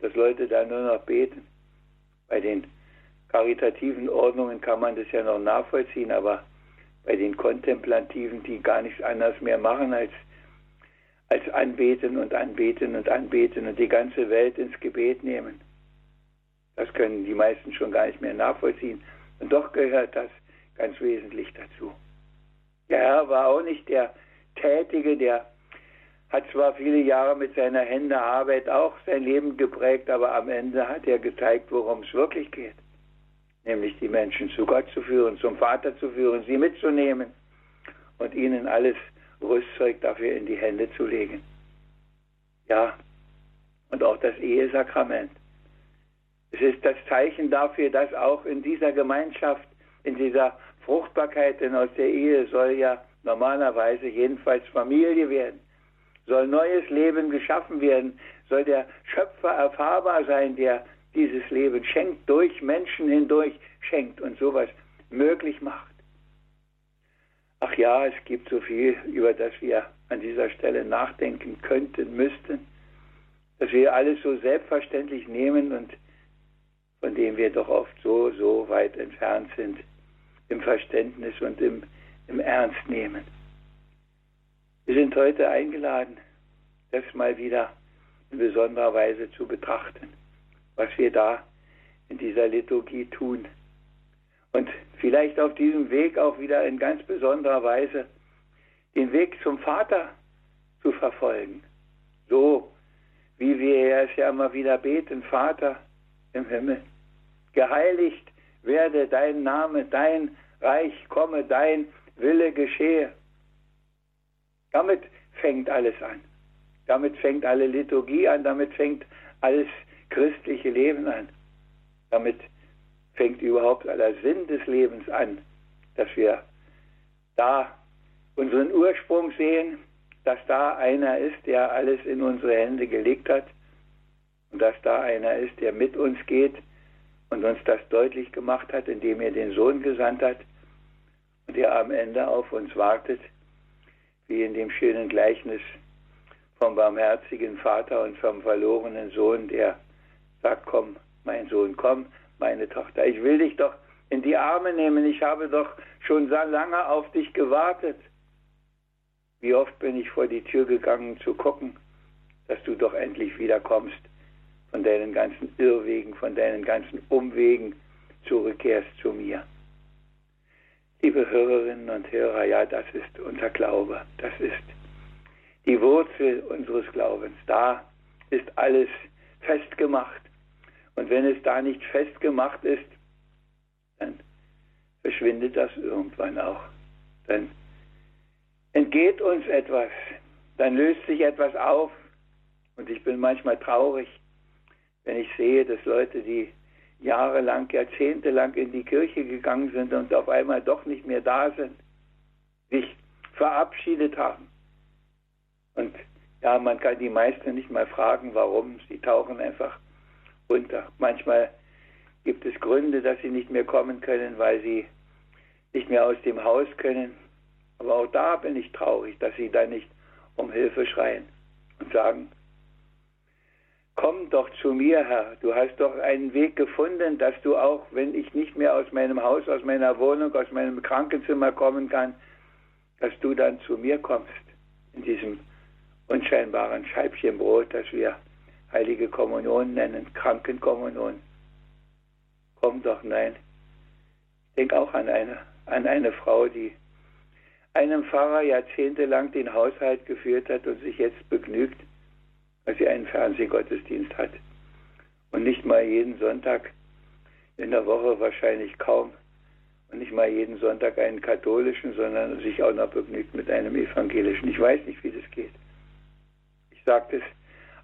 dass 0.00 0.14
Leute 0.14 0.46
da 0.48 0.64
nur 0.64 0.80
noch 0.80 1.02
beten. 1.02 1.46
Bei 2.28 2.40
den 2.40 2.64
karitativen 3.32 4.08
Ordnungen 4.10 4.60
kann 4.60 4.80
man 4.80 4.94
das 4.94 5.10
ja 5.10 5.22
noch 5.22 5.38
nachvollziehen, 5.38 6.12
aber 6.12 6.44
bei 7.04 7.16
den 7.16 7.36
Kontemplativen, 7.36 8.42
die 8.42 8.62
gar 8.62 8.82
nichts 8.82 9.02
anderes 9.02 9.40
mehr 9.40 9.58
machen 9.58 9.92
als, 9.94 10.12
als 11.30 11.48
anbeten 11.48 12.18
und 12.18 12.34
anbeten 12.34 12.94
und 12.94 13.08
anbeten 13.08 13.66
und 13.66 13.78
die 13.78 13.88
ganze 13.88 14.28
Welt 14.28 14.58
ins 14.58 14.78
Gebet 14.80 15.24
nehmen. 15.24 15.60
Das 16.76 16.92
können 16.92 17.24
die 17.24 17.34
meisten 17.34 17.72
schon 17.72 17.90
gar 17.90 18.06
nicht 18.06 18.20
mehr 18.20 18.34
nachvollziehen. 18.34 19.02
Und 19.40 19.52
doch 19.52 19.72
gehört 19.72 20.14
das 20.14 20.30
ganz 20.76 21.00
wesentlich 21.00 21.52
dazu. 21.54 21.92
Der 22.88 22.98
Herr 22.98 23.28
war 23.28 23.48
auch 23.48 23.62
nicht 23.62 23.88
der 23.88 24.14
Tätige, 24.56 25.16
der 25.16 25.46
hat 26.28 26.44
zwar 26.50 26.74
viele 26.74 26.98
Jahre 26.98 27.36
mit 27.36 27.54
seiner 27.54 27.80
Hände 27.80 28.20
Arbeit 28.20 28.68
auch 28.68 28.94
sein 29.06 29.22
Leben 29.22 29.56
geprägt, 29.56 30.08
aber 30.08 30.34
am 30.34 30.48
Ende 30.48 30.88
hat 30.88 31.06
er 31.06 31.18
gezeigt, 31.18 31.70
worum 31.70 32.02
es 32.02 32.14
wirklich 32.14 32.50
geht. 32.50 32.74
Nämlich 33.64 33.96
die 34.00 34.08
Menschen 34.08 34.50
zu 34.50 34.66
Gott 34.66 34.86
zu 34.92 35.02
führen, 35.02 35.38
zum 35.38 35.56
Vater 35.56 35.96
zu 35.98 36.10
führen, 36.10 36.44
sie 36.44 36.58
mitzunehmen 36.58 37.28
und 38.18 38.34
ihnen 38.34 38.66
alles 38.66 38.96
Rüstzeug 39.40 40.00
dafür 40.00 40.32
in 40.36 40.46
die 40.46 40.56
Hände 40.56 40.88
zu 40.96 41.06
legen. 41.06 41.42
Ja, 42.68 42.94
und 43.90 44.02
auch 44.02 44.16
das 44.18 44.36
Ehesakrament. 44.38 45.30
Es 46.52 46.60
ist 46.60 46.84
das 46.84 46.96
Zeichen 47.08 47.50
dafür, 47.50 47.90
dass 47.90 48.12
auch 48.14 48.44
in 48.44 48.62
dieser 48.62 48.92
Gemeinschaft, 48.92 49.66
in 50.04 50.16
dieser 50.16 50.58
Fruchtbarkeit, 50.84 51.60
denn 51.60 51.74
aus 51.74 51.88
der 51.96 52.08
Ehe 52.08 52.46
soll 52.48 52.72
ja 52.72 53.02
normalerweise 53.22 54.06
jedenfalls 54.06 54.66
Familie 54.68 55.28
werden, 55.30 55.60
soll 56.26 56.46
neues 56.46 56.88
Leben 56.90 57.30
geschaffen 57.30 57.80
werden, 57.80 58.18
soll 58.48 58.64
der 58.64 58.86
Schöpfer 59.04 59.50
erfahrbar 59.50 60.24
sein, 60.24 60.56
der 60.56 60.84
dieses 61.14 61.48
Leben 61.50 61.84
schenkt, 61.84 62.28
durch 62.28 62.62
Menschen 62.62 63.08
hindurch 63.08 63.52
schenkt 63.80 64.20
und 64.20 64.38
sowas 64.38 64.68
möglich 65.10 65.60
macht. 65.60 65.92
Ach 67.60 67.74
ja, 67.76 68.06
es 68.06 68.14
gibt 68.24 68.48
so 68.48 68.60
viel, 68.60 68.96
über 69.06 69.32
das 69.32 69.52
wir 69.60 69.86
an 70.08 70.20
dieser 70.20 70.50
Stelle 70.50 70.84
nachdenken 70.84 71.60
könnten, 71.62 72.16
müssten, 72.16 72.66
dass 73.58 73.70
wir 73.70 73.94
alles 73.94 74.20
so 74.22 74.36
selbstverständlich 74.38 75.28
nehmen 75.28 75.72
und 75.72 75.92
von 77.00 77.14
dem 77.14 77.36
wir 77.36 77.50
doch 77.50 77.68
oft 77.68 77.94
so, 78.02 78.30
so 78.32 78.68
weit 78.68 78.96
entfernt 78.96 79.50
sind 79.56 79.78
im 80.48 80.60
Verständnis 80.60 81.34
und 81.40 81.60
im, 81.60 81.82
im 82.28 82.40
Ernst 82.40 82.88
nehmen. 82.88 83.24
Wir 84.86 84.94
sind 84.96 85.14
heute 85.14 85.48
eingeladen, 85.48 86.16
das 86.90 87.04
mal 87.14 87.36
wieder 87.38 87.72
in 88.30 88.38
besonderer 88.38 88.92
Weise 88.92 89.30
zu 89.32 89.46
betrachten, 89.46 90.08
was 90.82 90.98
wir 90.98 91.12
da 91.12 91.44
in 92.08 92.18
dieser 92.18 92.48
Liturgie 92.48 93.06
tun. 93.06 93.46
Und 94.52 94.68
vielleicht 94.98 95.38
auf 95.38 95.54
diesem 95.54 95.90
Weg 95.90 96.18
auch 96.18 96.38
wieder 96.38 96.64
in 96.66 96.78
ganz 96.78 97.02
besonderer 97.04 97.62
Weise 97.62 98.06
den 98.94 99.12
Weg 99.12 99.38
zum 99.42 99.58
Vater 99.58 100.10
zu 100.82 100.92
verfolgen. 100.92 101.62
So 102.28 102.72
wie 103.38 103.58
wir 103.58 103.96
es 103.98 104.10
ja 104.16 104.28
immer 104.28 104.52
wieder 104.52 104.76
beten, 104.76 105.22
Vater 105.22 105.78
im 106.32 106.48
Himmel, 106.48 106.82
geheiligt 107.52 108.30
werde 108.62 109.06
dein 109.06 109.42
Name, 109.42 109.84
dein 109.84 110.36
Reich 110.60 110.92
komme, 111.08 111.44
dein 111.44 111.86
Wille 112.16 112.52
geschehe. 112.52 113.12
Damit 114.72 115.02
fängt 115.40 115.70
alles 115.70 116.00
an. 116.02 116.20
Damit 116.86 117.16
fängt 117.18 117.44
alle 117.44 117.66
Liturgie 117.66 118.28
an, 118.28 118.44
damit 118.44 118.74
fängt 118.74 119.04
alles 119.40 119.68
christliche 120.12 120.70
Leben 120.70 121.06
an. 121.08 121.28
Damit 122.10 122.38
fängt 123.14 123.42
überhaupt 123.42 123.88
aller 123.88 124.14
Sinn 124.22 124.46
des 124.46 124.64
Lebens 124.66 125.08
an, 125.08 125.38
dass 125.96 126.08
wir 126.16 126.42
da 127.36 127.74
unseren 128.36 128.72
Ursprung 128.72 129.32
sehen, 129.36 129.78
dass 130.24 130.38
da 130.46 130.76
einer 130.76 131.18
ist, 131.18 131.46
der 131.46 131.72
alles 131.72 132.04
in 132.04 132.22
unsere 132.22 132.54
Hände 132.54 132.86
gelegt 132.86 133.28
hat 133.28 133.46
und 134.50 134.60
dass 134.60 134.74
da 134.82 135.00
einer 135.00 135.34
ist, 135.34 135.58
der 135.60 135.72
mit 135.72 135.96
uns 135.96 136.18
geht 136.26 136.54
und 137.30 137.44
uns 137.44 137.58
das 137.64 137.80
deutlich 137.88 138.30
gemacht 138.32 138.72
hat, 138.72 138.88
indem 138.88 139.20
er 139.20 139.30
den 139.30 139.52
Sohn 139.52 139.82
gesandt 139.82 140.22
hat 140.22 140.38
und 141.46 141.56
der 141.56 141.74
am 141.78 141.90
Ende 141.90 142.28
auf 142.28 142.52
uns 142.52 142.74
wartet, 142.76 143.20
wie 144.28 144.44
in 144.44 144.54
dem 144.54 144.70
schönen 144.70 145.08
Gleichnis 145.08 145.60
vom 146.58 146.76
barmherzigen 146.76 147.56
Vater 147.58 148.02
und 148.04 148.16
vom 148.18 148.40
verlorenen 148.42 149.10
Sohn, 149.10 149.48
der 149.48 149.78
sagt, 150.42 150.66
komm, 150.66 150.96
mein 151.24 151.48
Sohn, 151.48 151.76
komm, 151.76 152.06
meine 152.38 152.68
Tochter, 152.68 153.06
ich 153.06 153.22
will 153.22 153.38
dich 153.38 153.56
doch 153.56 153.74
in 154.10 154.22
die 154.22 154.36
Arme 154.36 154.72
nehmen, 154.72 155.06
ich 155.06 155.22
habe 155.22 155.48
doch 155.48 155.70
schon 156.00 156.28
so 156.28 156.34
lange 156.34 156.86
auf 156.86 157.10
dich 157.12 157.32
gewartet. 157.32 157.96
Wie 159.40 159.54
oft 159.54 159.78
bin 159.78 159.96
ich 159.96 160.10
vor 160.10 160.26
die 160.26 160.42
Tür 160.42 160.64
gegangen 160.66 161.18
zu 161.20 161.34
gucken, 161.34 161.76
dass 162.48 162.62
du 162.64 162.74
doch 162.74 162.94
endlich 162.94 163.38
wiederkommst, 163.38 163.98
von 164.70 164.82
deinen 164.82 165.12
ganzen 165.12 165.54
Irrwegen, 165.58 166.14
von 166.14 166.34
deinen 166.34 166.64
ganzen 166.64 167.02
Umwegen 167.08 167.74
zurückkehrst 168.26 168.88
zu 169.00 169.12
mir. 169.12 169.44
Liebe 171.02 171.28
Hörerinnen 171.28 171.90
und 171.90 172.10
Hörer, 172.10 172.44
ja, 172.44 172.64
das 172.64 172.84
ist 172.92 173.18
unser 173.18 173.50
Glaube, 173.50 174.00
das 174.18 174.32
ist 174.38 174.62
die 175.66 175.80
Wurzel 175.80 176.40
unseres 176.48 176.90
Glaubens. 176.92 177.36
Da 177.46 177.84
ist 178.30 178.46
alles 178.56 178.88
festgemacht. 179.40 180.22
Und 180.96 181.10
wenn 181.10 181.24
es 181.24 181.42
da 181.42 181.62
nicht 181.62 181.82
festgemacht 181.86 182.64
ist, 182.64 182.84
dann 183.98 184.20
verschwindet 185.02 185.56
das 185.56 185.70
irgendwann 185.76 186.38
auch. 186.38 186.60
Dann 187.26 187.50
entgeht 188.72 189.20
uns 189.20 189.46
etwas, 189.46 189.90
dann 190.58 190.76
löst 190.76 191.04
sich 191.06 191.20
etwas 191.20 191.54
auf. 191.56 191.90
Und 192.76 192.88
ich 192.90 193.02
bin 193.04 193.18
manchmal 193.18 193.58
traurig, 193.58 194.08
wenn 195.04 195.18
ich 195.18 195.28
sehe, 195.36 195.64
dass 195.64 195.84
Leute, 195.84 196.20
die 196.22 196.52
jahrelang, 197.00 197.68
jahrzehntelang 197.70 198.54
in 198.54 198.72
die 198.72 198.84
Kirche 198.84 199.24
gegangen 199.24 199.70
sind 199.72 199.92
und 199.92 200.14
auf 200.14 200.28
einmal 200.28 200.60
doch 200.60 200.86
nicht 200.86 201.06
mehr 201.06 201.20
da 201.20 201.50
sind, 201.52 201.76
sich 202.70 202.96
verabschiedet 203.34 204.16
haben. 204.16 204.48
Und 205.74 205.94
ja, 206.42 206.58
man 206.58 206.78
kann 206.78 206.98
die 206.98 207.08
meisten 207.08 207.54
nicht 207.54 207.70
mal 207.70 207.86
fragen, 207.86 208.34
warum. 208.34 208.78
Sie 208.88 208.98
tauchen 208.98 209.40
einfach 209.40 209.78
unter. 210.52 210.88
Manchmal 210.98 211.50
gibt 212.24 212.44
es 212.44 212.54
Gründe, 212.60 213.02
dass 213.02 213.20
sie 213.22 213.30
nicht 213.30 213.50
mehr 213.50 213.64
kommen 213.64 214.00
können, 214.00 214.38
weil 214.38 214.60
sie 214.60 214.86
nicht 215.72 215.88
mehr 215.88 216.06
aus 216.06 216.16
dem 216.24 216.42
Haus 216.44 216.68
können. 216.76 217.14
Aber 217.78 217.94
auch 217.94 218.06
da 218.12 218.36
bin 218.36 218.56
ich 218.56 218.70
traurig, 218.72 219.18
dass 219.18 219.34
sie 219.36 219.50
dann 219.50 219.70
nicht 219.70 219.88
um 220.36 220.52
Hilfe 220.52 220.86
schreien 220.86 221.24
und 221.80 221.92
sagen, 221.92 222.30
komm 223.96 224.30
doch 224.30 224.48
zu 224.60 224.72
mir, 224.72 225.04
Herr. 225.04 225.36
Du 225.40 225.54
hast 225.54 225.76
doch 225.76 225.98
einen 225.98 226.32
Weg 226.32 226.56
gefunden, 226.56 227.18
dass 227.18 227.34
du 227.42 227.56
auch, 227.56 227.86
wenn 227.90 228.14
ich 228.14 228.32
nicht 228.34 228.56
mehr 228.56 228.74
aus 228.74 228.90
meinem 228.92 229.22
Haus, 229.22 229.48
aus 229.48 229.64
meiner 229.64 229.98
Wohnung, 229.98 230.34
aus 230.34 230.50
meinem 230.52 230.80
Krankenzimmer 230.82 231.52
kommen 231.52 231.88
kann, 231.88 232.14
dass 233.00 233.12
du 233.20 233.34
dann 233.34 233.60
zu 233.62 233.76
mir 233.76 233.98
kommst 233.98 234.30
in 234.94 235.02
diesem 235.02 235.40
unscheinbaren 236.08 236.84
Scheibchen 236.86 237.38
Brot, 237.38 237.72
das 237.74 237.86
wir 237.92 238.16
Heilige 238.72 239.08
Kommunion 239.08 239.74
nennen, 239.74 240.12
Krankenkommunion. 240.14 241.20
Komm 242.60 242.82
doch, 242.82 243.02
nein. 243.02 243.36
Ich 244.50 244.54
denke 244.56 244.78
auch 244.78 244.94
an 244.94 245.08
eine, 245.08 245.38
an 245.66 245.86
eine 245.86 246.12
Frau, 246.12 246.48
die 246.48 246.72
einem 247.74 248.04
Pfarrer 248.04 248.42
jahrzehntelang 248.42 249.32
den 249.32 249.52
Haushalt 249.52 250.06
geführt 250.06 250.48
hat 250.48 250.66
und 250.66 250.80
sich 250.82 250.98
jetzt 250.98 251.28
begnügt, 251.28 251.80
weil 252.64 252.76
sie 252.76 252.88
einen 252.88 253.06
Fernsehgottesdienst 253.06 254.16
hat. 254.16 254.30
Und 255.32 255.44
nicht 255.44 255.64
mal 255.64 255.82
jeden 255.82 256.18
Sonntag 256.18 256.70
in 257.56 257.70
der 257.70 257.86
Woche 257.86 258.20
wahrscheinlich 258.20 258.76
kaum. 258.78 259.12
Und 259.90 259.98
nicht 259.98 260.12
mal 260.12 260.28
jeden 260.28 260.58
Sonntag 260.58 260.98
einen 260.98 261.20
katholischen, 261.20 261.94
sondern 261.94 262.40
sich 262.40 262.62
auch 262.62 262.72
noch 262.72 262.90
begnügt 262.90 263.34
mit 263.34 263.50
einem 263.50 263.76
evangelischen. 263.76 264.48
Ich 264.48 264.58
weiß 264.58 264.86
nicht, 264.86 265.02
wie 265.04 265.10
das 265.10 265.30
geht. 265.30 265.52
Ich 266.70 266.82
sage 266.84 267.18
das 267.18 267.22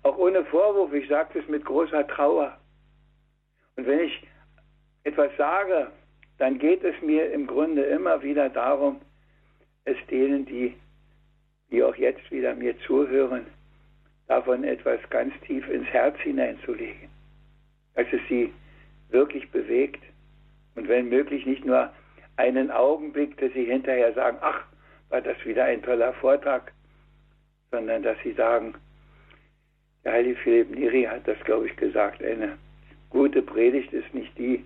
auch 0.02 0.16
ohne 0.16 0.44
Vorwurf, 0.44 0.92
ich 0.92 1.08
sage 1.08 1.38
das 1.38 1.48
mit 1.48 1.64
großer 1.64 2.06
Trauer. 2.06 2.58
Und 3.76 3.86
wenn 3.86 4.00
ich 4.00 4.26
etwas 5.04 5.30
sage, 5.36 5.90
dann 6.38 6.58
geht 6.58 6.84
es 6.84 6.94
mir 7.02 7.30
im 7.32 7.46
Grunde 7.46 7.82
immer 7.82 8.22
wieder 8.22 8.48
darum, 8.48 9.00
es 9.84 9.96
denen, 10.10 10.46
die, 10.46 10.76
die 11.70 11.82
auch 11.82 11.96
jetzt 11.96 12.30
wieder 12.30 12.54
mir 12.54 12.78
zuhören, 12.80 13.46
davon 14.26 14.62
etwas 14.64 15.00
ganz 15.10 15.32
tief 15.46 15.68
ins 15.68 15.86
Herz 15.88 16.16
hineinzulegen, 16.18 17.08
dass 17.94 18.06
es 18.12 18.20
sie 18.28 18.52
wirklich 19.08 19.50
bewegt 19.50 20.02
und 20.74 20.88
wenn 20.88 21.08
möglich 21.08 21.46
nicht 21.46 21.64
nur 21.64 21.90
einen 22.36 22.70
Augenblick, 22.70 23.36
dass 23.38 23.52
sie 23.52 23.64
hinterher 23.64 24.12
sagen, 24.12 24.38
ach, 24.40 24.62
war 25.08 25.22
das 25.22 25.36
wieder 25.44 25.64
ein 25.64 25.82
toller 25.82 26.12
Vortrag, 26.14 26.72
sondern 27.70 28.02
dass 28.02 28.16
sie 28.22 28.32
sagen, 28.32 28.74
der 30.08 30.14
heilige 30.14 30.36
Philipp 30.36 30.70
Neri 30.70 31.02
hat 31.02 31.28
das, 31.28 31.38
glaube 31.44 31.66
ich, 31.66 31.76
gesagt, 31.76 32.22
eine 32.22 32.56
gute 33.10 33.42
Predigt 33.42 33.92
ist 33.92 34.14
nicht 34.14 34.38
die, 34.38 34.64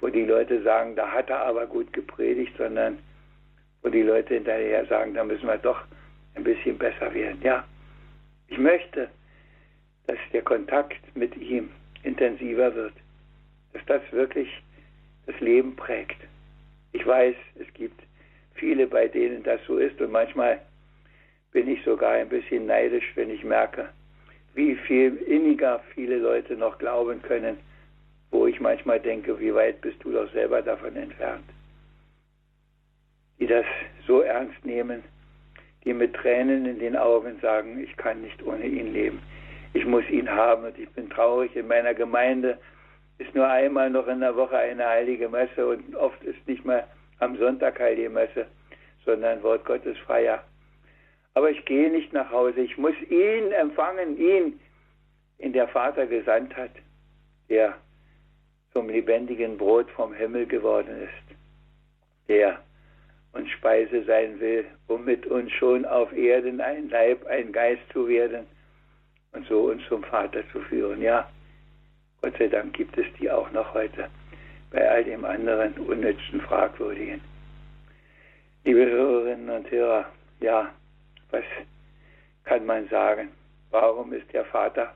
wo 0.00 0.06
die 0.06 0.22
Leute 0.22 0.62
sagen, 0.62 0.94
da 0.94 1.10
hat 1.10 1.30
er 1.30 1.40
aber 1.40 1.66
gut 1.66 1.92
gepredigt, 1.92 2.52
sondern 2.56 2.96
wo 3.82 3.88
die 3.88 4.02
Leute 4.02 4.34
hinterher 4.34 4.86
sagen, 4.86 5.14
da 5.14 5.24
müssen 5.24 5.48
wir 5.48 5.58
doch 5.58 5.82
ein 6.36 6.44
bisschen 6.44 6.78
besser 6.78 7.12
werden. 7.12 7.40
Ja, 7.42 7.64
ich 8.46 8.56
möchte, 8.56 9.08
dass 10.06 10.18
der 10.32 10.42
Kontakt 10.42 11.00
mit 11.16 11.36
ihm 11.36 11.70
intensiver 12.04 12.72
wird, 12.72 12.94
dass 13.72 13.84
das 13.86 14.02
wirklich 14.12 14.62
das 15.26 15.40
Leben 15.40 15.74
prägt. 15.74 16.20
Ich 16.92 17.04
weiß, 17.04 17.34
es 17.58 17.74
gibt 17.74 18.00
viele, 18.54 18.86
bei 18.86 19.08
denen 19.08 19.42
das 19.42 19.60
so 19.66 19.78
ist 19.78 20.00
und 20.00 20.12
manchmal 20.12 20.60
bin 21.50 21.66
ich 21.66 21.82
sogar 21.82 22.12
ein 22.12 22.28
bisschen 22.28 22.66
neidisch, 22.66 23.10
wenn 23.16 23.30
ich 23.30 23.42
merke, 23.42 23.88
wie 24.54 24.74
viel 24.74 25.16
inniger 25.26 25.80
viele 25.94 26.18
Leute 26.18 26.56
noch 26.56 26.78
glauben 26.78 27.22
können, 27.22 27.58
wo 28.30 28.46
ich 28.46 28.60
manchmal 28.60 29.00
denke, 29.00 29.38
wie 29.40 29.54
weit 29.54 29.80
bist 29.80 30.02
du 30.04 30.12
doch 30.12 30.30
selber 30.32 30.62
davon 30.62 30.96
entfernt. 30.96 31.44
Die 33.38 33.46
das 33.46 33.64
so 34.06 34.20
ernst 34.20 34.64
nehmen, 34.64 35.02
die 35.84 35.94
mit 35.94 36.14
Tränen 36.14 36.66
in 36.66 36.78
den 36.78 36.96
Augen 36.96 37.38
sagen, 37.40 37.78
ich 37.78 37.96
kann 37.96 38.20
nicht 38.20 38.42
ohne 38.42 38.66
ihn 38.66 38.92
leben. 38.92 39.20
Ich 39.74 39.86
muss 39.86 40.08
ihn 40.10 40.28
haben 40.28 40.64
und 40.64 40.78
ich 40.78 40.88
bin 40.90 41.08
traurig. 41.08 41.54
In 41.54 41.68
meiner 41.68 41.94
Gemeinde 41.94 42.58
ist 43.18 43.34
nur 43.34 43.48
einmal 43.48 43.90
noch 43.90 44.08
in 44.08 44.20
der 44.20 44.36
Woche 44.36 44.56
eine 44.56 44.86
heilige 44.86 45.28
Messe 45.28 45.66
und 45.66 45.94
oft 45.94 46.22
ist 46.24 46.46
nicht 46.46 46.64
mal 46.64 46.84
am 47.20 47.36
Sonntag 47.36 47.78
heilige 47.78 48.10
Messe, 48.10 48.46
sondern 49.04 49.42
Wort 49.42 49.64
Gottes 49.64 49.96
freier. 49.98 50.42
Aber 51.38 51.52
ich 51.52 51.64
gehe 51.66 51.88
nicht 51.88 52.12
nach 52.12 52.32
Hause. 52.32 52.62
Ich 52.62 52.76
muss 52.78 52.96
ihn 53.10 53.52
empfangen, 53.52 54.18
ihn, 54.18 54.58
in 55.38 55.52
der 55.52 55.68
Vater 55.68 56.04
gesandt 56.04 56.56
hat, 56.56 56.72
der 57.48 57.76
zum 58.72 58.88
lebendigen 58.88 59.56
Brot 59.56 59.88
vom 59.92 60.12
Himmel 60.12 60.46
geworden 60.46 61.00
ist, 61.00 61.36
der 62.26 62.58
und 63.34 63.48
Speise 63.50 64.02
sein 64.02 64.40
will, 64.40 64.64
um 64.88 65.04
mit 65.04 65.26
uns 65.26 65.52
schon 65.52 65.84
auf 65.84 66.12
Erden 66.12 66.60
ein 66.60 66.88
Leib, 66.88 67.24
ein 67.28 67.52
Geist 67.52 67.82
zu 67.92 68.08
werden 68.08 68.44
und 69.30 69.46
so 69.46 69.70
uns 69.70 69.86
zum 69.86 70.02
Vater 70.02 70.42
zu 70.50 70.58
führen. 70.62 71.00
Ja, 71.00 71.30
Gott 72.20 72.34
sei 72.36 72.48
Dank 72.48 72.74
gibt 72.74 72.98
es 72.98 73.06
die 73.20 73.30
auch 73.30 73.48
noch 73.52 73.74
heute 73.74 74.08
bei 74.72 74.90
all 74.90 75.04
dem 75.04 75.24
anderen 75.24 75.74
unnützen, 75.74 76.40
fragwürdigen. 76.40 77.20
Liebe 78.64 78.86
Hörerinnen 78.86 79.50
und 79.50 79.70
Hörer, 79.70 80.06
ja, 80.40 80.72
was 81.30 81.44
kann 82.44 82.64
man 82.66 82.88
sagen? 82.88 83.30
Warum 83.70 84.12
ist 84.12 84.32
der 84.32 84.44
Vater? 84.46 84.94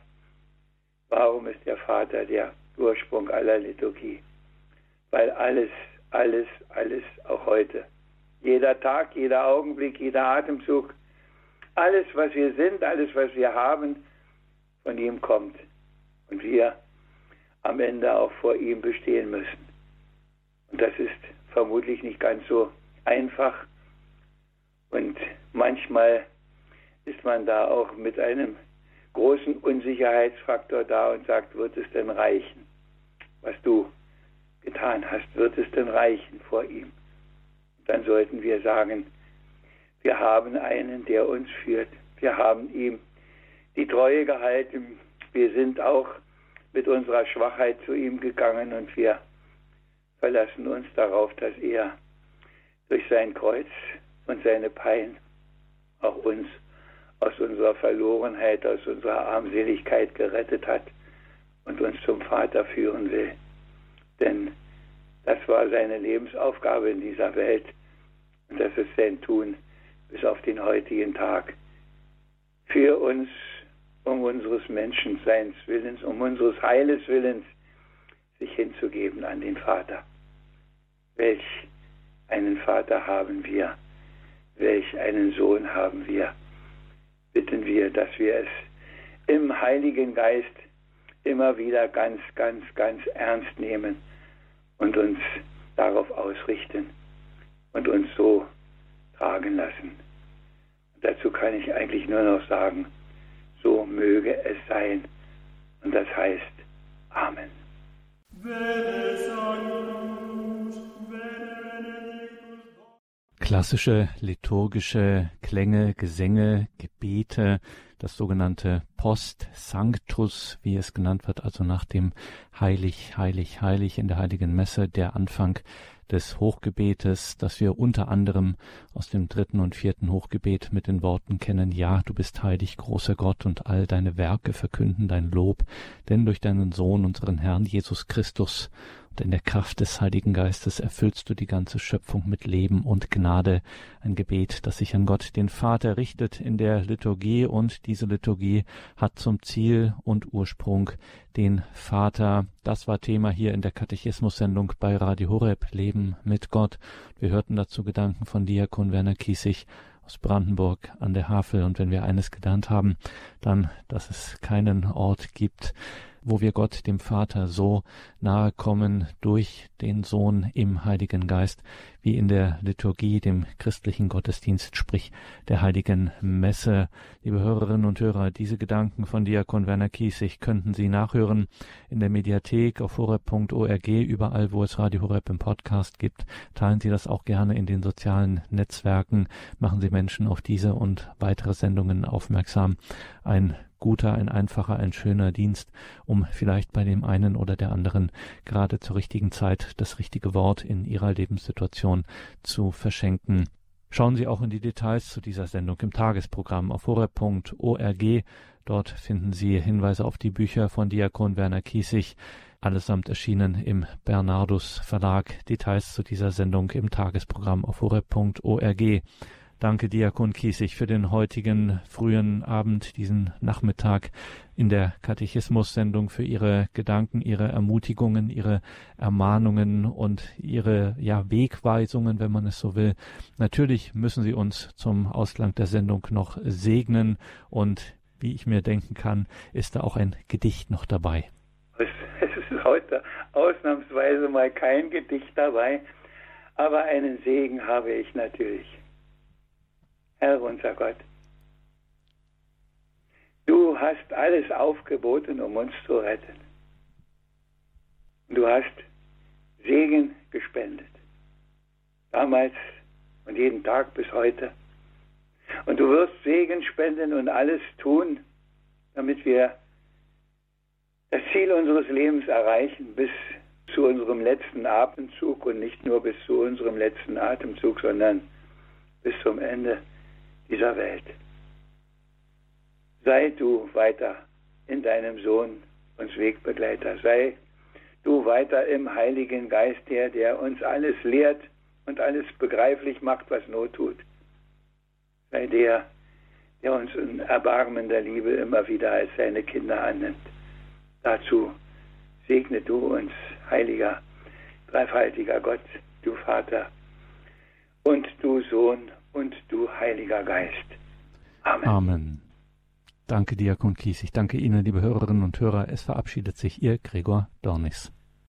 Warum 1.08 1.46
ist 1.46 1.64
der 1.66 1.76
Vater 1.76 2.24
der 2.24 2.52
Ursprung 2.76 3.28
aller 3.30 3.58
Liturgie? 3.58 4.22
Weil 5.10 5.30
alles, 5.30 5.70
alles, 6.10 6.46
alles 6.70 7.04
auch 7.24 7.44
heute 7.46 7.84
jeder 8.42 8.78
Tag, 8.80 9.14
jeder 9.14 9.46
Augenblick, 9.46 10.00
jeder 10.00 10.24
Atemzug, 10.24 10.94
alles, 11.74 12.06
was 12.14 12.34
wir 12.34 12.52
sind, 12.54 12.82
alles, 12.82 13.14
was 13.14 13.34
wir 13.34 13.54
haben, 13.54 13.96
von 14.82 14.98
ihm 14.98 15.20
kommt. 15.20 15.56
Und 16.28 16.42
wir 16.42 16.74
am 17.62 17.80
Ende 17.80 18.12
auch 18.12 18.32
vor 18.40 18.56
ihm 18.56 18.80
bestehen 18.80 19.30
müssen. 19.30 19.68
Und 20.70 20.80
das 20.80 20.92
ist 20.98 21.10
vermutlich 21.52 22.02
nicht 22.02 22.18
ganz 22.18 22.46
so 22.48 22.72
einfach. 23.04 23.54
Und 24.92 25.18
manchmal 25.52 26.24
ist 27.05 27.22
man 27.24 27.44
da 27.44 27.66
auch 27.66 27.94
mit 27.96 28.18
einem 28.18 28.57
großen 29.12 29.57
Unsicherheitsfaktor 29.59 30.85
da 30.85 31.12
und 31.12 31.26
sagt, 31.26 31.55
wird 31.55 31.76
es 31.76 31.90
denn 31.92 32.09
reichen, 32.09 32.66
was 33.42 33.55
du 33.62 33.90
getan 34.62 35.05
hast, 35.11 35.26
wird 35.35 35.59
es 35.59 35.70
denn 35.72 35.88
reichen 35.88 36.40
vor 36.48 36.64
ihm? 36.64 36.92
dann 37.87 38.05
sollten 38.05 38.42
wir 38.42 38.61
sagen, 38.62 39.07
wir 40.02 40.18
haben 40.18 40.57
einen, 40.57 41.05
der 41.05 41.28
uns 41.28 41.48
führt. 41.64 41.88
Wir 42.20 42.37
haben 42.37 42.72
ihm 42.72 42.98
die 43.76 43.87
Treue 43.87 44.24
gehalten. 44.24 44.98
Wir 45.33 45.52
sind 45.52 45.81
auch 45.81 46.09
mit 46.72 46.88
unserer 46.88 47.26
Schwachheit 47.26 47.76
zu 47.85 47.92
ihm 47.92 48.20
gegangen 48.20 48.72
und 48.72 48.94
wir 48.96 49.18
verlassen 50.20 50.66
uns 50.66 50.87
darauf, 50.94 51.35
dass 51.35 51.57
er 51.59 51.92
durch 52.88 53.02
sein 53.09 53.35
Kreuz 53.35 53.66
und 54.26 54.42
seine 54.44 54.70
Pein 54.70 55.16
auch 56.00 56.16
uns 56.16 56.46
aus 57.20 57.38
unserer 57.38 57.74
Verlorenheit, 57.76 58.66
aus 58.66 58.85
unserer 58.87 59.26
Armseligkeit 59.26 60.14
gerettet 60.14 60.66
hat 60.66 60.82
und 61.64 61.80
uns 61.80 61.96
zum 62.04 62.20
Vater 62.22 62.64
führen 62.64 63.11
will. 63.11 63.32
Denn 64.18 64.52
das 65.24 65.38
war 65.46 65.68
seine 65.68 65.98
Lebensaufgabe 65.98 66.90
in 66.90 67.00
dieser 67.00 67.35
Welt. 67.37 67.64
Und 68.48 68.61
das 68.61 68.72
ist 68.76 68.90
sein 68.96 69.20
Tun 69.20 69.54
bis 70.11 70.24
auf 70.24 70.40
den 70.42 70.62
heutigen 70.62 71.14
Tag 71.14 71.54
für 72.66 72.98
uns 72.98 73.28
um 74.04 74.22
unseres 74.22 74.68
Menschenseins 74.68 75.54
Willens, 75.66 76.02
um 76.02 76.20
unseres 76.20 76.61
Heiles 76.61 77.06
Willens 77.06 77.44
sich 78.38 78.52
hinzugeben 78.54 79.24
an 79.24 79.40
den 79.40 79.56
Vater. 79.56 80.02
Welch 81.16 81.44
einen 82.28 82.56
Vater 82.58 83.06
haben 83.06 83.44
wir, 83.44 83.76
welch 84.56 84.98
einen 84.98 85.32
Sohn 85.32 85.72
haben 85.74 86.06
wir. 86.06 86.32
Bitten 87.32 87.64
wir, 87.64 87.90
dass 87.90 88.08
wir 88.18 88.36
es 88.36 88.48
im 89.26 89.60
Heiligen 89.60 90.14
Geist 90.14 90.46
immer 91.24 91.56
wieder 91.56 91.88
ganz, 91.88 92.20
ganz, 92.34 92.64
ganz 92.74 93.00
ernst 93.14 93.58
nehmen 93.58 93.96
und 94.78 94.96
uns 94.96 95.18
darauf 95.76 96.10
ausrichten 96.10 96.90
und 97.72 97.88
uns 97.88 98.08
so 98.16 98.46
tragen 99.16 99.56
lassen. 99.56 99.92
Und 100.94 101.04
dazu 101.04 101.30
kann 101.30 101.54
ich 101.54 101.72
eigentlich 101.72 102.08
nur 102.08 102.22
noch 102.22 102.46
sagen, 102.48 102.86
so 103.62 103.86
möge 103.86 104.44
es 104.44 104.56
sein. 104.68 105.04
Und 105.82 105.94
das 105.94 106.06
heißt 106.16 106.42
Amen. 107.14 107.50
Klassische 113.52 114.08
liturgische 114.20 115.30
Klänge, 115.42 115.92
Gesänge, 115.92 116.68
Gebete, 116.78 117.60
das 117.98 118.16
sogenannte 118.16 118.82
Post 118.96 119.46
Sanctus, 119.52 120.58
wie 120.62 120.74
es 120.74 120.94
genannt 120.94 121.26
wird, 121.26 121.44
also 121.44 121.62
nach 121.62 121.84
dem 121.84 122.14
Heilig, 122.58 123.18
Heilig, 123.18 123.60
Heilig 123.60 123.98
in 123.98 124.08
der 124.08 124.16
Heiligen 124.16 124.54
Messe, 124.54 124.88
der 124.88 125.16
Anfang 125.16 125.58
des 126.10 126.40
Hochgebetes, 126.40 127.36
das 127.36 127.60
wir 127.60 127.78
unter 127.78 128.08
anderem 128.08 128.56
aus 128.94 129.10
dem 129.10 129.28
dritten 129.28 129.60
und 129.60 129.74
vierten 129.74 130.10
Hochgebet 130.10 130.72
mit 130.72 130.86
den 130.86 131.02
Worten 131.02 131.38
kennen, 131.38 131.72
ja, 131.72 132.00
du 132.06 132.14
bist 132.14 132.42
heilig, 132.42 132.78
großer 132.78 133.16
Gott, 133.16 133.44
und 133.44 133.66
all 133.66 133.86
deine 133.86 134.16
Werke 134.16 134.54
verkünden 134.54 135.08
dein 135.08 135.30
Lob, 135.30 135.62
denn 136.08 136.24
durch 136.24 136.40
deinen 136.40 136.72
Sohn, 136.72 137.04
unseren 137.04 137.36
Herrn 137.36 137.66
Jesus 137.66 138.06
Christus, 138.06 138.70
in 139.20 139.31
der 139.31 139.40
Kraft 139.40 139.81
des 139.81 140.01
Heiligen 140.01 140.33
Geistes 140.33 140.81
erfüllst 140.81 141.29
du 141.29 141.35
die 141.35 141.46
ganze 141.46 141.79
Schöpfung 141.79 142.25
mit 142.27 142.46
Leben 142.46 142.83
und 142.83 143.11
Gnade. 143.11 143.62
Ein 144.01 144.14
Gebet, 144.14 144.66
das 144.66 144.79
sich 144.79 144.94
an 144.94 145.07
Gott, 145.07 145.37
den 145.37 145.48
Vater, 145.48 145.96
richtet 145.96 146.40
in 146.40 146.57
der 146.57 146.85
Liturgie 146.85 147.46
und 147.46 147.87
diese 147.87 148.07
Liturgie 148.07 148.64
hat 148.96 149.18
zum 149.18 149.42
Ziel 149.42 149.94
und 150.05 150.33
Ursprung 150.33 150.90
den 151.37 151.62
Vater. 151.72 152.46
Das 152.64 152.88
war 152.88 153.01
Thema 153.01 153.31
hier 153.31 153.55
in 153.55 153.62
der 153.62 153.72
Katechismus-Sendung 153.72 154.72
bei 154.79 154.96
Radio 154.96 155.29
Horeb, 155.29 155.66
Leben 155.72 156.16
mit 156.25 156.51
Gott. 156.51 156.79
Wir 157.18 157.31
hörten 157.31 157.57
dazu 157.57 157.85
Gedanken 157.85 158.25
von 158.25 158.46
Diakon 158.46 158.92
Werner 158.92 159.14
Kiesig 159.14 159.66
aus 160.05 160.18
Brandenburg 160.18 160.92
an 161.01 161.14
der 161.14 161.29
Havel. 161.29 161.62
Und 161.62 161.79
wenn 161.79 161.90
wir 161.90 162.03
eines 162.03 162.31
gelernt 162.31 162.70
haben, 162.70 162.96
dann, 163.40 163.70
dass 163.88 164.11
es 164.11 164.38
keinen 164.40 164.85
Ort 164.85 165.35
gibt, 165.35 165.75
wo 166.24 166.40
wir 166.40 166.52
Gott, 166.52 166.87
dem 166.87 166.98
Vater, 166.98 167.48
so 167.48 167.82
nahe 168.20 168.52
kommen 168.52 169.06
durch 169.20 169.68
den 169.80 170.04
Sohn 170.04 170.50
im 170.54 170.85
Heiligen 170.85 171.26
Geist, 171.26 171.62
wie 172.00 172.16
in 172.16 172.28
der 172.28 172.58
Liturgie, 172.62 173.20
dem 173.20 173.46
christlichen 173.58 174.08
Gottesdienst, 174.08 174.76
sprich 174.76 175.12
der 175.48 175.62
Heiligen 175.62 176.11
Messe. 176.20 176.88
Liebe 177.22 177.40
Hörerinnen 177.40 177.85
und 177.85 178.00
Hörer, 178.00 178.30
diese 178.30 178.58
Gedanken 178.58 179.06
von 179.06 179.24
Diakon 179.24 179.66
Werner 179.66 179.88
Kiesig 179.88 180.40
könnten 180.40 180.74
Sie 180.74 180.88
nachhören 180.88 181.46
in 181.90 182.00
der 182.00 182.11
Mediathek 182.11 182.80
auf 182.80 182.98
horeb.org, 182.98 183.88
überall, 183.88 184.52
wo 184.52 184.64
es 184.64 184.78
Radio 184.78 185.02
Horeb 185.02 185.28
im 185.30 185.38
Podcast 185.38 185.98
gibt. 185.98 186.24
Teilen 186.54 186.80
Sie 186.80 186.90
das 186.90 187.06
auch 187.06 187.24
gerne 187.24 187.56
in 187.56 187.66
den 187.66 187.82
sozialen 187.82 188.42
Netzwerken. 188.50 189.28
Machen 189.58 189.80
Sie 189.80 189.90
Menschen 189.90 190.26
auf 190.26 190.40
diese 190.40 190.74
und 190.74 191.11
weitere 191.18 191.54
Sendungen 191.54 192.04
aufmerksam. 192.04 192.76
Ein 193.24 193.56
guter, 193.82 194.14
ein 194.14 194.28
einfacher, 194.28 194.76
ein 194.76 194.92
schöner 194.92 195.32
Dienst, 195.32 195.72
um 196.06 196.24
vielleicht 196.30 196.72
bei 196.72 196.84
dem 196.84 197.02
einen 197.02 197.34
oder 197.34 197.56
der 197.56 197.72
anderen 197.72 198.12
gerade 198.44 198.78
zur 198.78 198.94
richtigen 198.94 199.32
Zeit 199.32 199.72
das 199.78 199.98
richtige 199.98 200.34
Wort 200.34 200.64
in 200.64 200.84
ihrer 200.84 201.12
Lebenssituation 201.12 202.04
zu 202.44 202.70
verschenken. 202.70 203.48
Schauen 203.90 204.14
Sie 204.14 204.28
auch 204.28 204.40
in 204.40 204.50
die 204.50 204.60
Details 204.60 205.10
zu 205.10 205.20
dieser 205.20 205.48
Sendung 205.48 205.78
im 205.82 205.92
Tagesprogramm 205.92 206.70
auf 206.70 206.86
horeb.org. 206.86 208.24
Dort 208.64 208.88
finden 208.88 209.32
Sie 209.32 209.60
Hinweise 209.60 210.04
auf 210.04 210.16
die 210.16 210.30
Bücher 210.30 210.68
von 210.68 210.88
Diakon 210.88 211.36
Werner 211.36 211.60
Kiesig, 211.60 212.14
allesamt 212.60 213.08
erschienen 213.08 213.56
im 213.56 213.84
Bernardus 214.04 214.78
Verlag. 214.84 215.44
Details 215.46 215.92
zu 215.92 216.04
dieser 216.04 216.30
Sendung 216.30 216.70
im 216.70 216.88
Tagesprogramm 216.88 217.64
auf 217.64 217.80
horeb.org. 217.80 219.02
Danke, 219.62 219.88
Diakon 219.88 220.33
Kiesig, 220.33 220.75
für 220.75 220.88
den 220.88 221.12
heutigen 221.12 221.81
frühen 221.88 222.42
Abend, 222.42 222.96
diesen 222.96 223.33
Nachmittag 223.40 224.11
in 224.57 224.68
der 224.68 224.94
Katechismus-Sendung, 225.03 226.11
für 226.11 226.25
Ihre 226.25 226.66
Gedanken, 226.75 227.20
Ihre 227.20 227.46
Ermutigungen, 227.46 228.29
Ihre 228.29 228.61
Ermahnungen 228.98 229.85
und 229.85 230.35
Ihre 230.37 230.96
ja, 230.98 231.31
Wegweisungen, 231.31 232.18
wenn 232.18 232.33
man 232.33 232.44
es 232.44 232.59
so 232.59 232.75
will. 232.75 232.94
Natürlich 233.38 233.94
müssen 233.94 234.25
Sie 234.25 234.35
uns 234.35 234.75
zum 234.75 235.07
Ausklang 235.07 235.55
der 235.55 235.66
Sendung 235.66 236.09
noch 236.11 236.38
segnen 236.42 237.16
und 237.48 237.96
wie 238.18 238.35
ich 238.35 238.48
mir 238.48 238.62
denken 238.62 238.94
kann, 238.94 239.29
ist 239.53 239.77
da 239.77 239.83
auch 239.83 239.96
ein 239.96 240.16
Gedicht 240.27 240.72
noch 240.72 240.87
dabei. 240.87 241.31
Es 241.79 242.31
ist 242.37 242.64
heute 242.64 243.01
ausnahmsweise 243.31 244.29
mal 244.29 244.51
kein 244.51 244.90
Gedicht 244.90 245.31
dabei, 245.37 245.83
aber 246.57 246.83
einen 246.83 247.18
Segen 247.22 247.64
habe 247.64 247.92
ich 247.92 248.12
natürlich. 248.16 248.66
Herr 250.22 250.40
unser 250.40 250.72
Gott. 250.74 250.94
Du 253.46 253.76
hast 253.76 254.12
alles 254.12 254.48
aufgeboten, 254.52 255.40
um 255.40 255.56
uns 255.56 255.72
zu 255.85 255.98
retten. 255.98 256.37
Du 258.28 258.46
hast 258.46 258.76
Segen 259.64 260.14
gespendet. 260.30 260.87
Damals 262.12 262.52
und 263.24 263.37
jeden 263.37 263.64
Tag 263.64 263.94
bis 263.94 264.06
heute. 264.12 264.52
Und 265.66 265.80
du 265.80 265.88
wirst 265.88 266.14
Segen 266.22 266.62
spenden 266.62 267.14
und 267.14 267.28
alles 267.28 267.61
tun, 267.78 268.20
damit 268.94 269.24
wir 269.24 269.56
das 271.11 271.22
Ziel 271.32 271.50
unseres 271.50 271.88
Lebens 271.88 272.28
erreichen 272.28 272.94
bis 272.94 273.11
zu 273.74 273.87
unserem 273.87 274.20
letzten 274.20 274.66
Atemzug 274.66 275.44
und 275.46 275.58
nicht 275.58 275.85
nur 275.85 276.00
bis 276.00 276.14
zu 276.26 276.42
unserem 276.42 276.78
letzten 276.78 277.18
Atemzug, 277.18 277.80
sondern 277.80 278.20
bis 279.02 279.14
zum 279.24 279.40
Ende 279.40 279.82
dieser 280.52 280.76
Welt. 280.76 281.04
Sei 283.04 283.30
du 283.30 283.70
weiter 283.72 284.16
in 284.66 284.82
deinem 284.82 285.18
Sohn 285.22 285.62
uns 285.96 286.14
Wegbegleiter. 286.16 286.98
Sei 287.02 287.36
du 288.04 288.24
weiter 288.26 288.66
im 288.66 288.94
Heiligen 288.94 289.48
Geist, 289.48 289.80
der, 289.88 290.10
der 290.10 290.40
uns 290.40 290.62
alles 290.62 290.94
lehrt 291.04 291.40
und 291.86 291.98
alles 291.98 292.26
begreiflich 292.38 293.00
macht, 293.00 293.30
was 293.30 293.46
Not 293.48 293.72
tut. 293.72 293.96
Sei 295.30 295.46
der, 295.46 295.86
der 296.62 296.74
uns 296.74 296.94
in 296.94 297.20
erbarmender 297.20 298.02
Liebe 298.02 298.32
immer 298.32 298.68
wieder 298.68 298.92
als 298.92 299.10
seine 299.16 299.42
Kinder 299.42 299.82
annimmt. 299.82 300.26
Dazu 301.02 301.52
segne 302.28 302.60
du 302.60 302.76
uns, 302.94 303.12
heiliger, 303.50 304.02
dreifaltiger 304.70 305.40
Gott, 305.40 305.60
du 306.02 306.14
Vater 306.16 306.66
und 307.84 308.06
du 308.20 308.42
Sohn 308.42 308.90
und 309.12 309.35
du 309.48 309.68
Heiliger 309.68 310.22
Geist. 310.25 310.55
Amen. 311.42 311.68
Amen. 311.68 312.22
Danke, 313.07 313.37
Diakon 313.37 313.75
Kies. 313.75 314.03
Ich 314.03 314.12
danke 314.12 314.38
Ihnen, 314.38 314.64
liebe 314.64 314.81
Hörerinnen 314.81 315.22
und 315.22 315.38
Hörer. 315.38 315.68
Es 315.68 315.83
verabschiedet 315.83 316.37
sich 316.37 316.62
Ihr 316.62 316.79
Gregor 316.79 317.29
Dornis. 317.42 317.92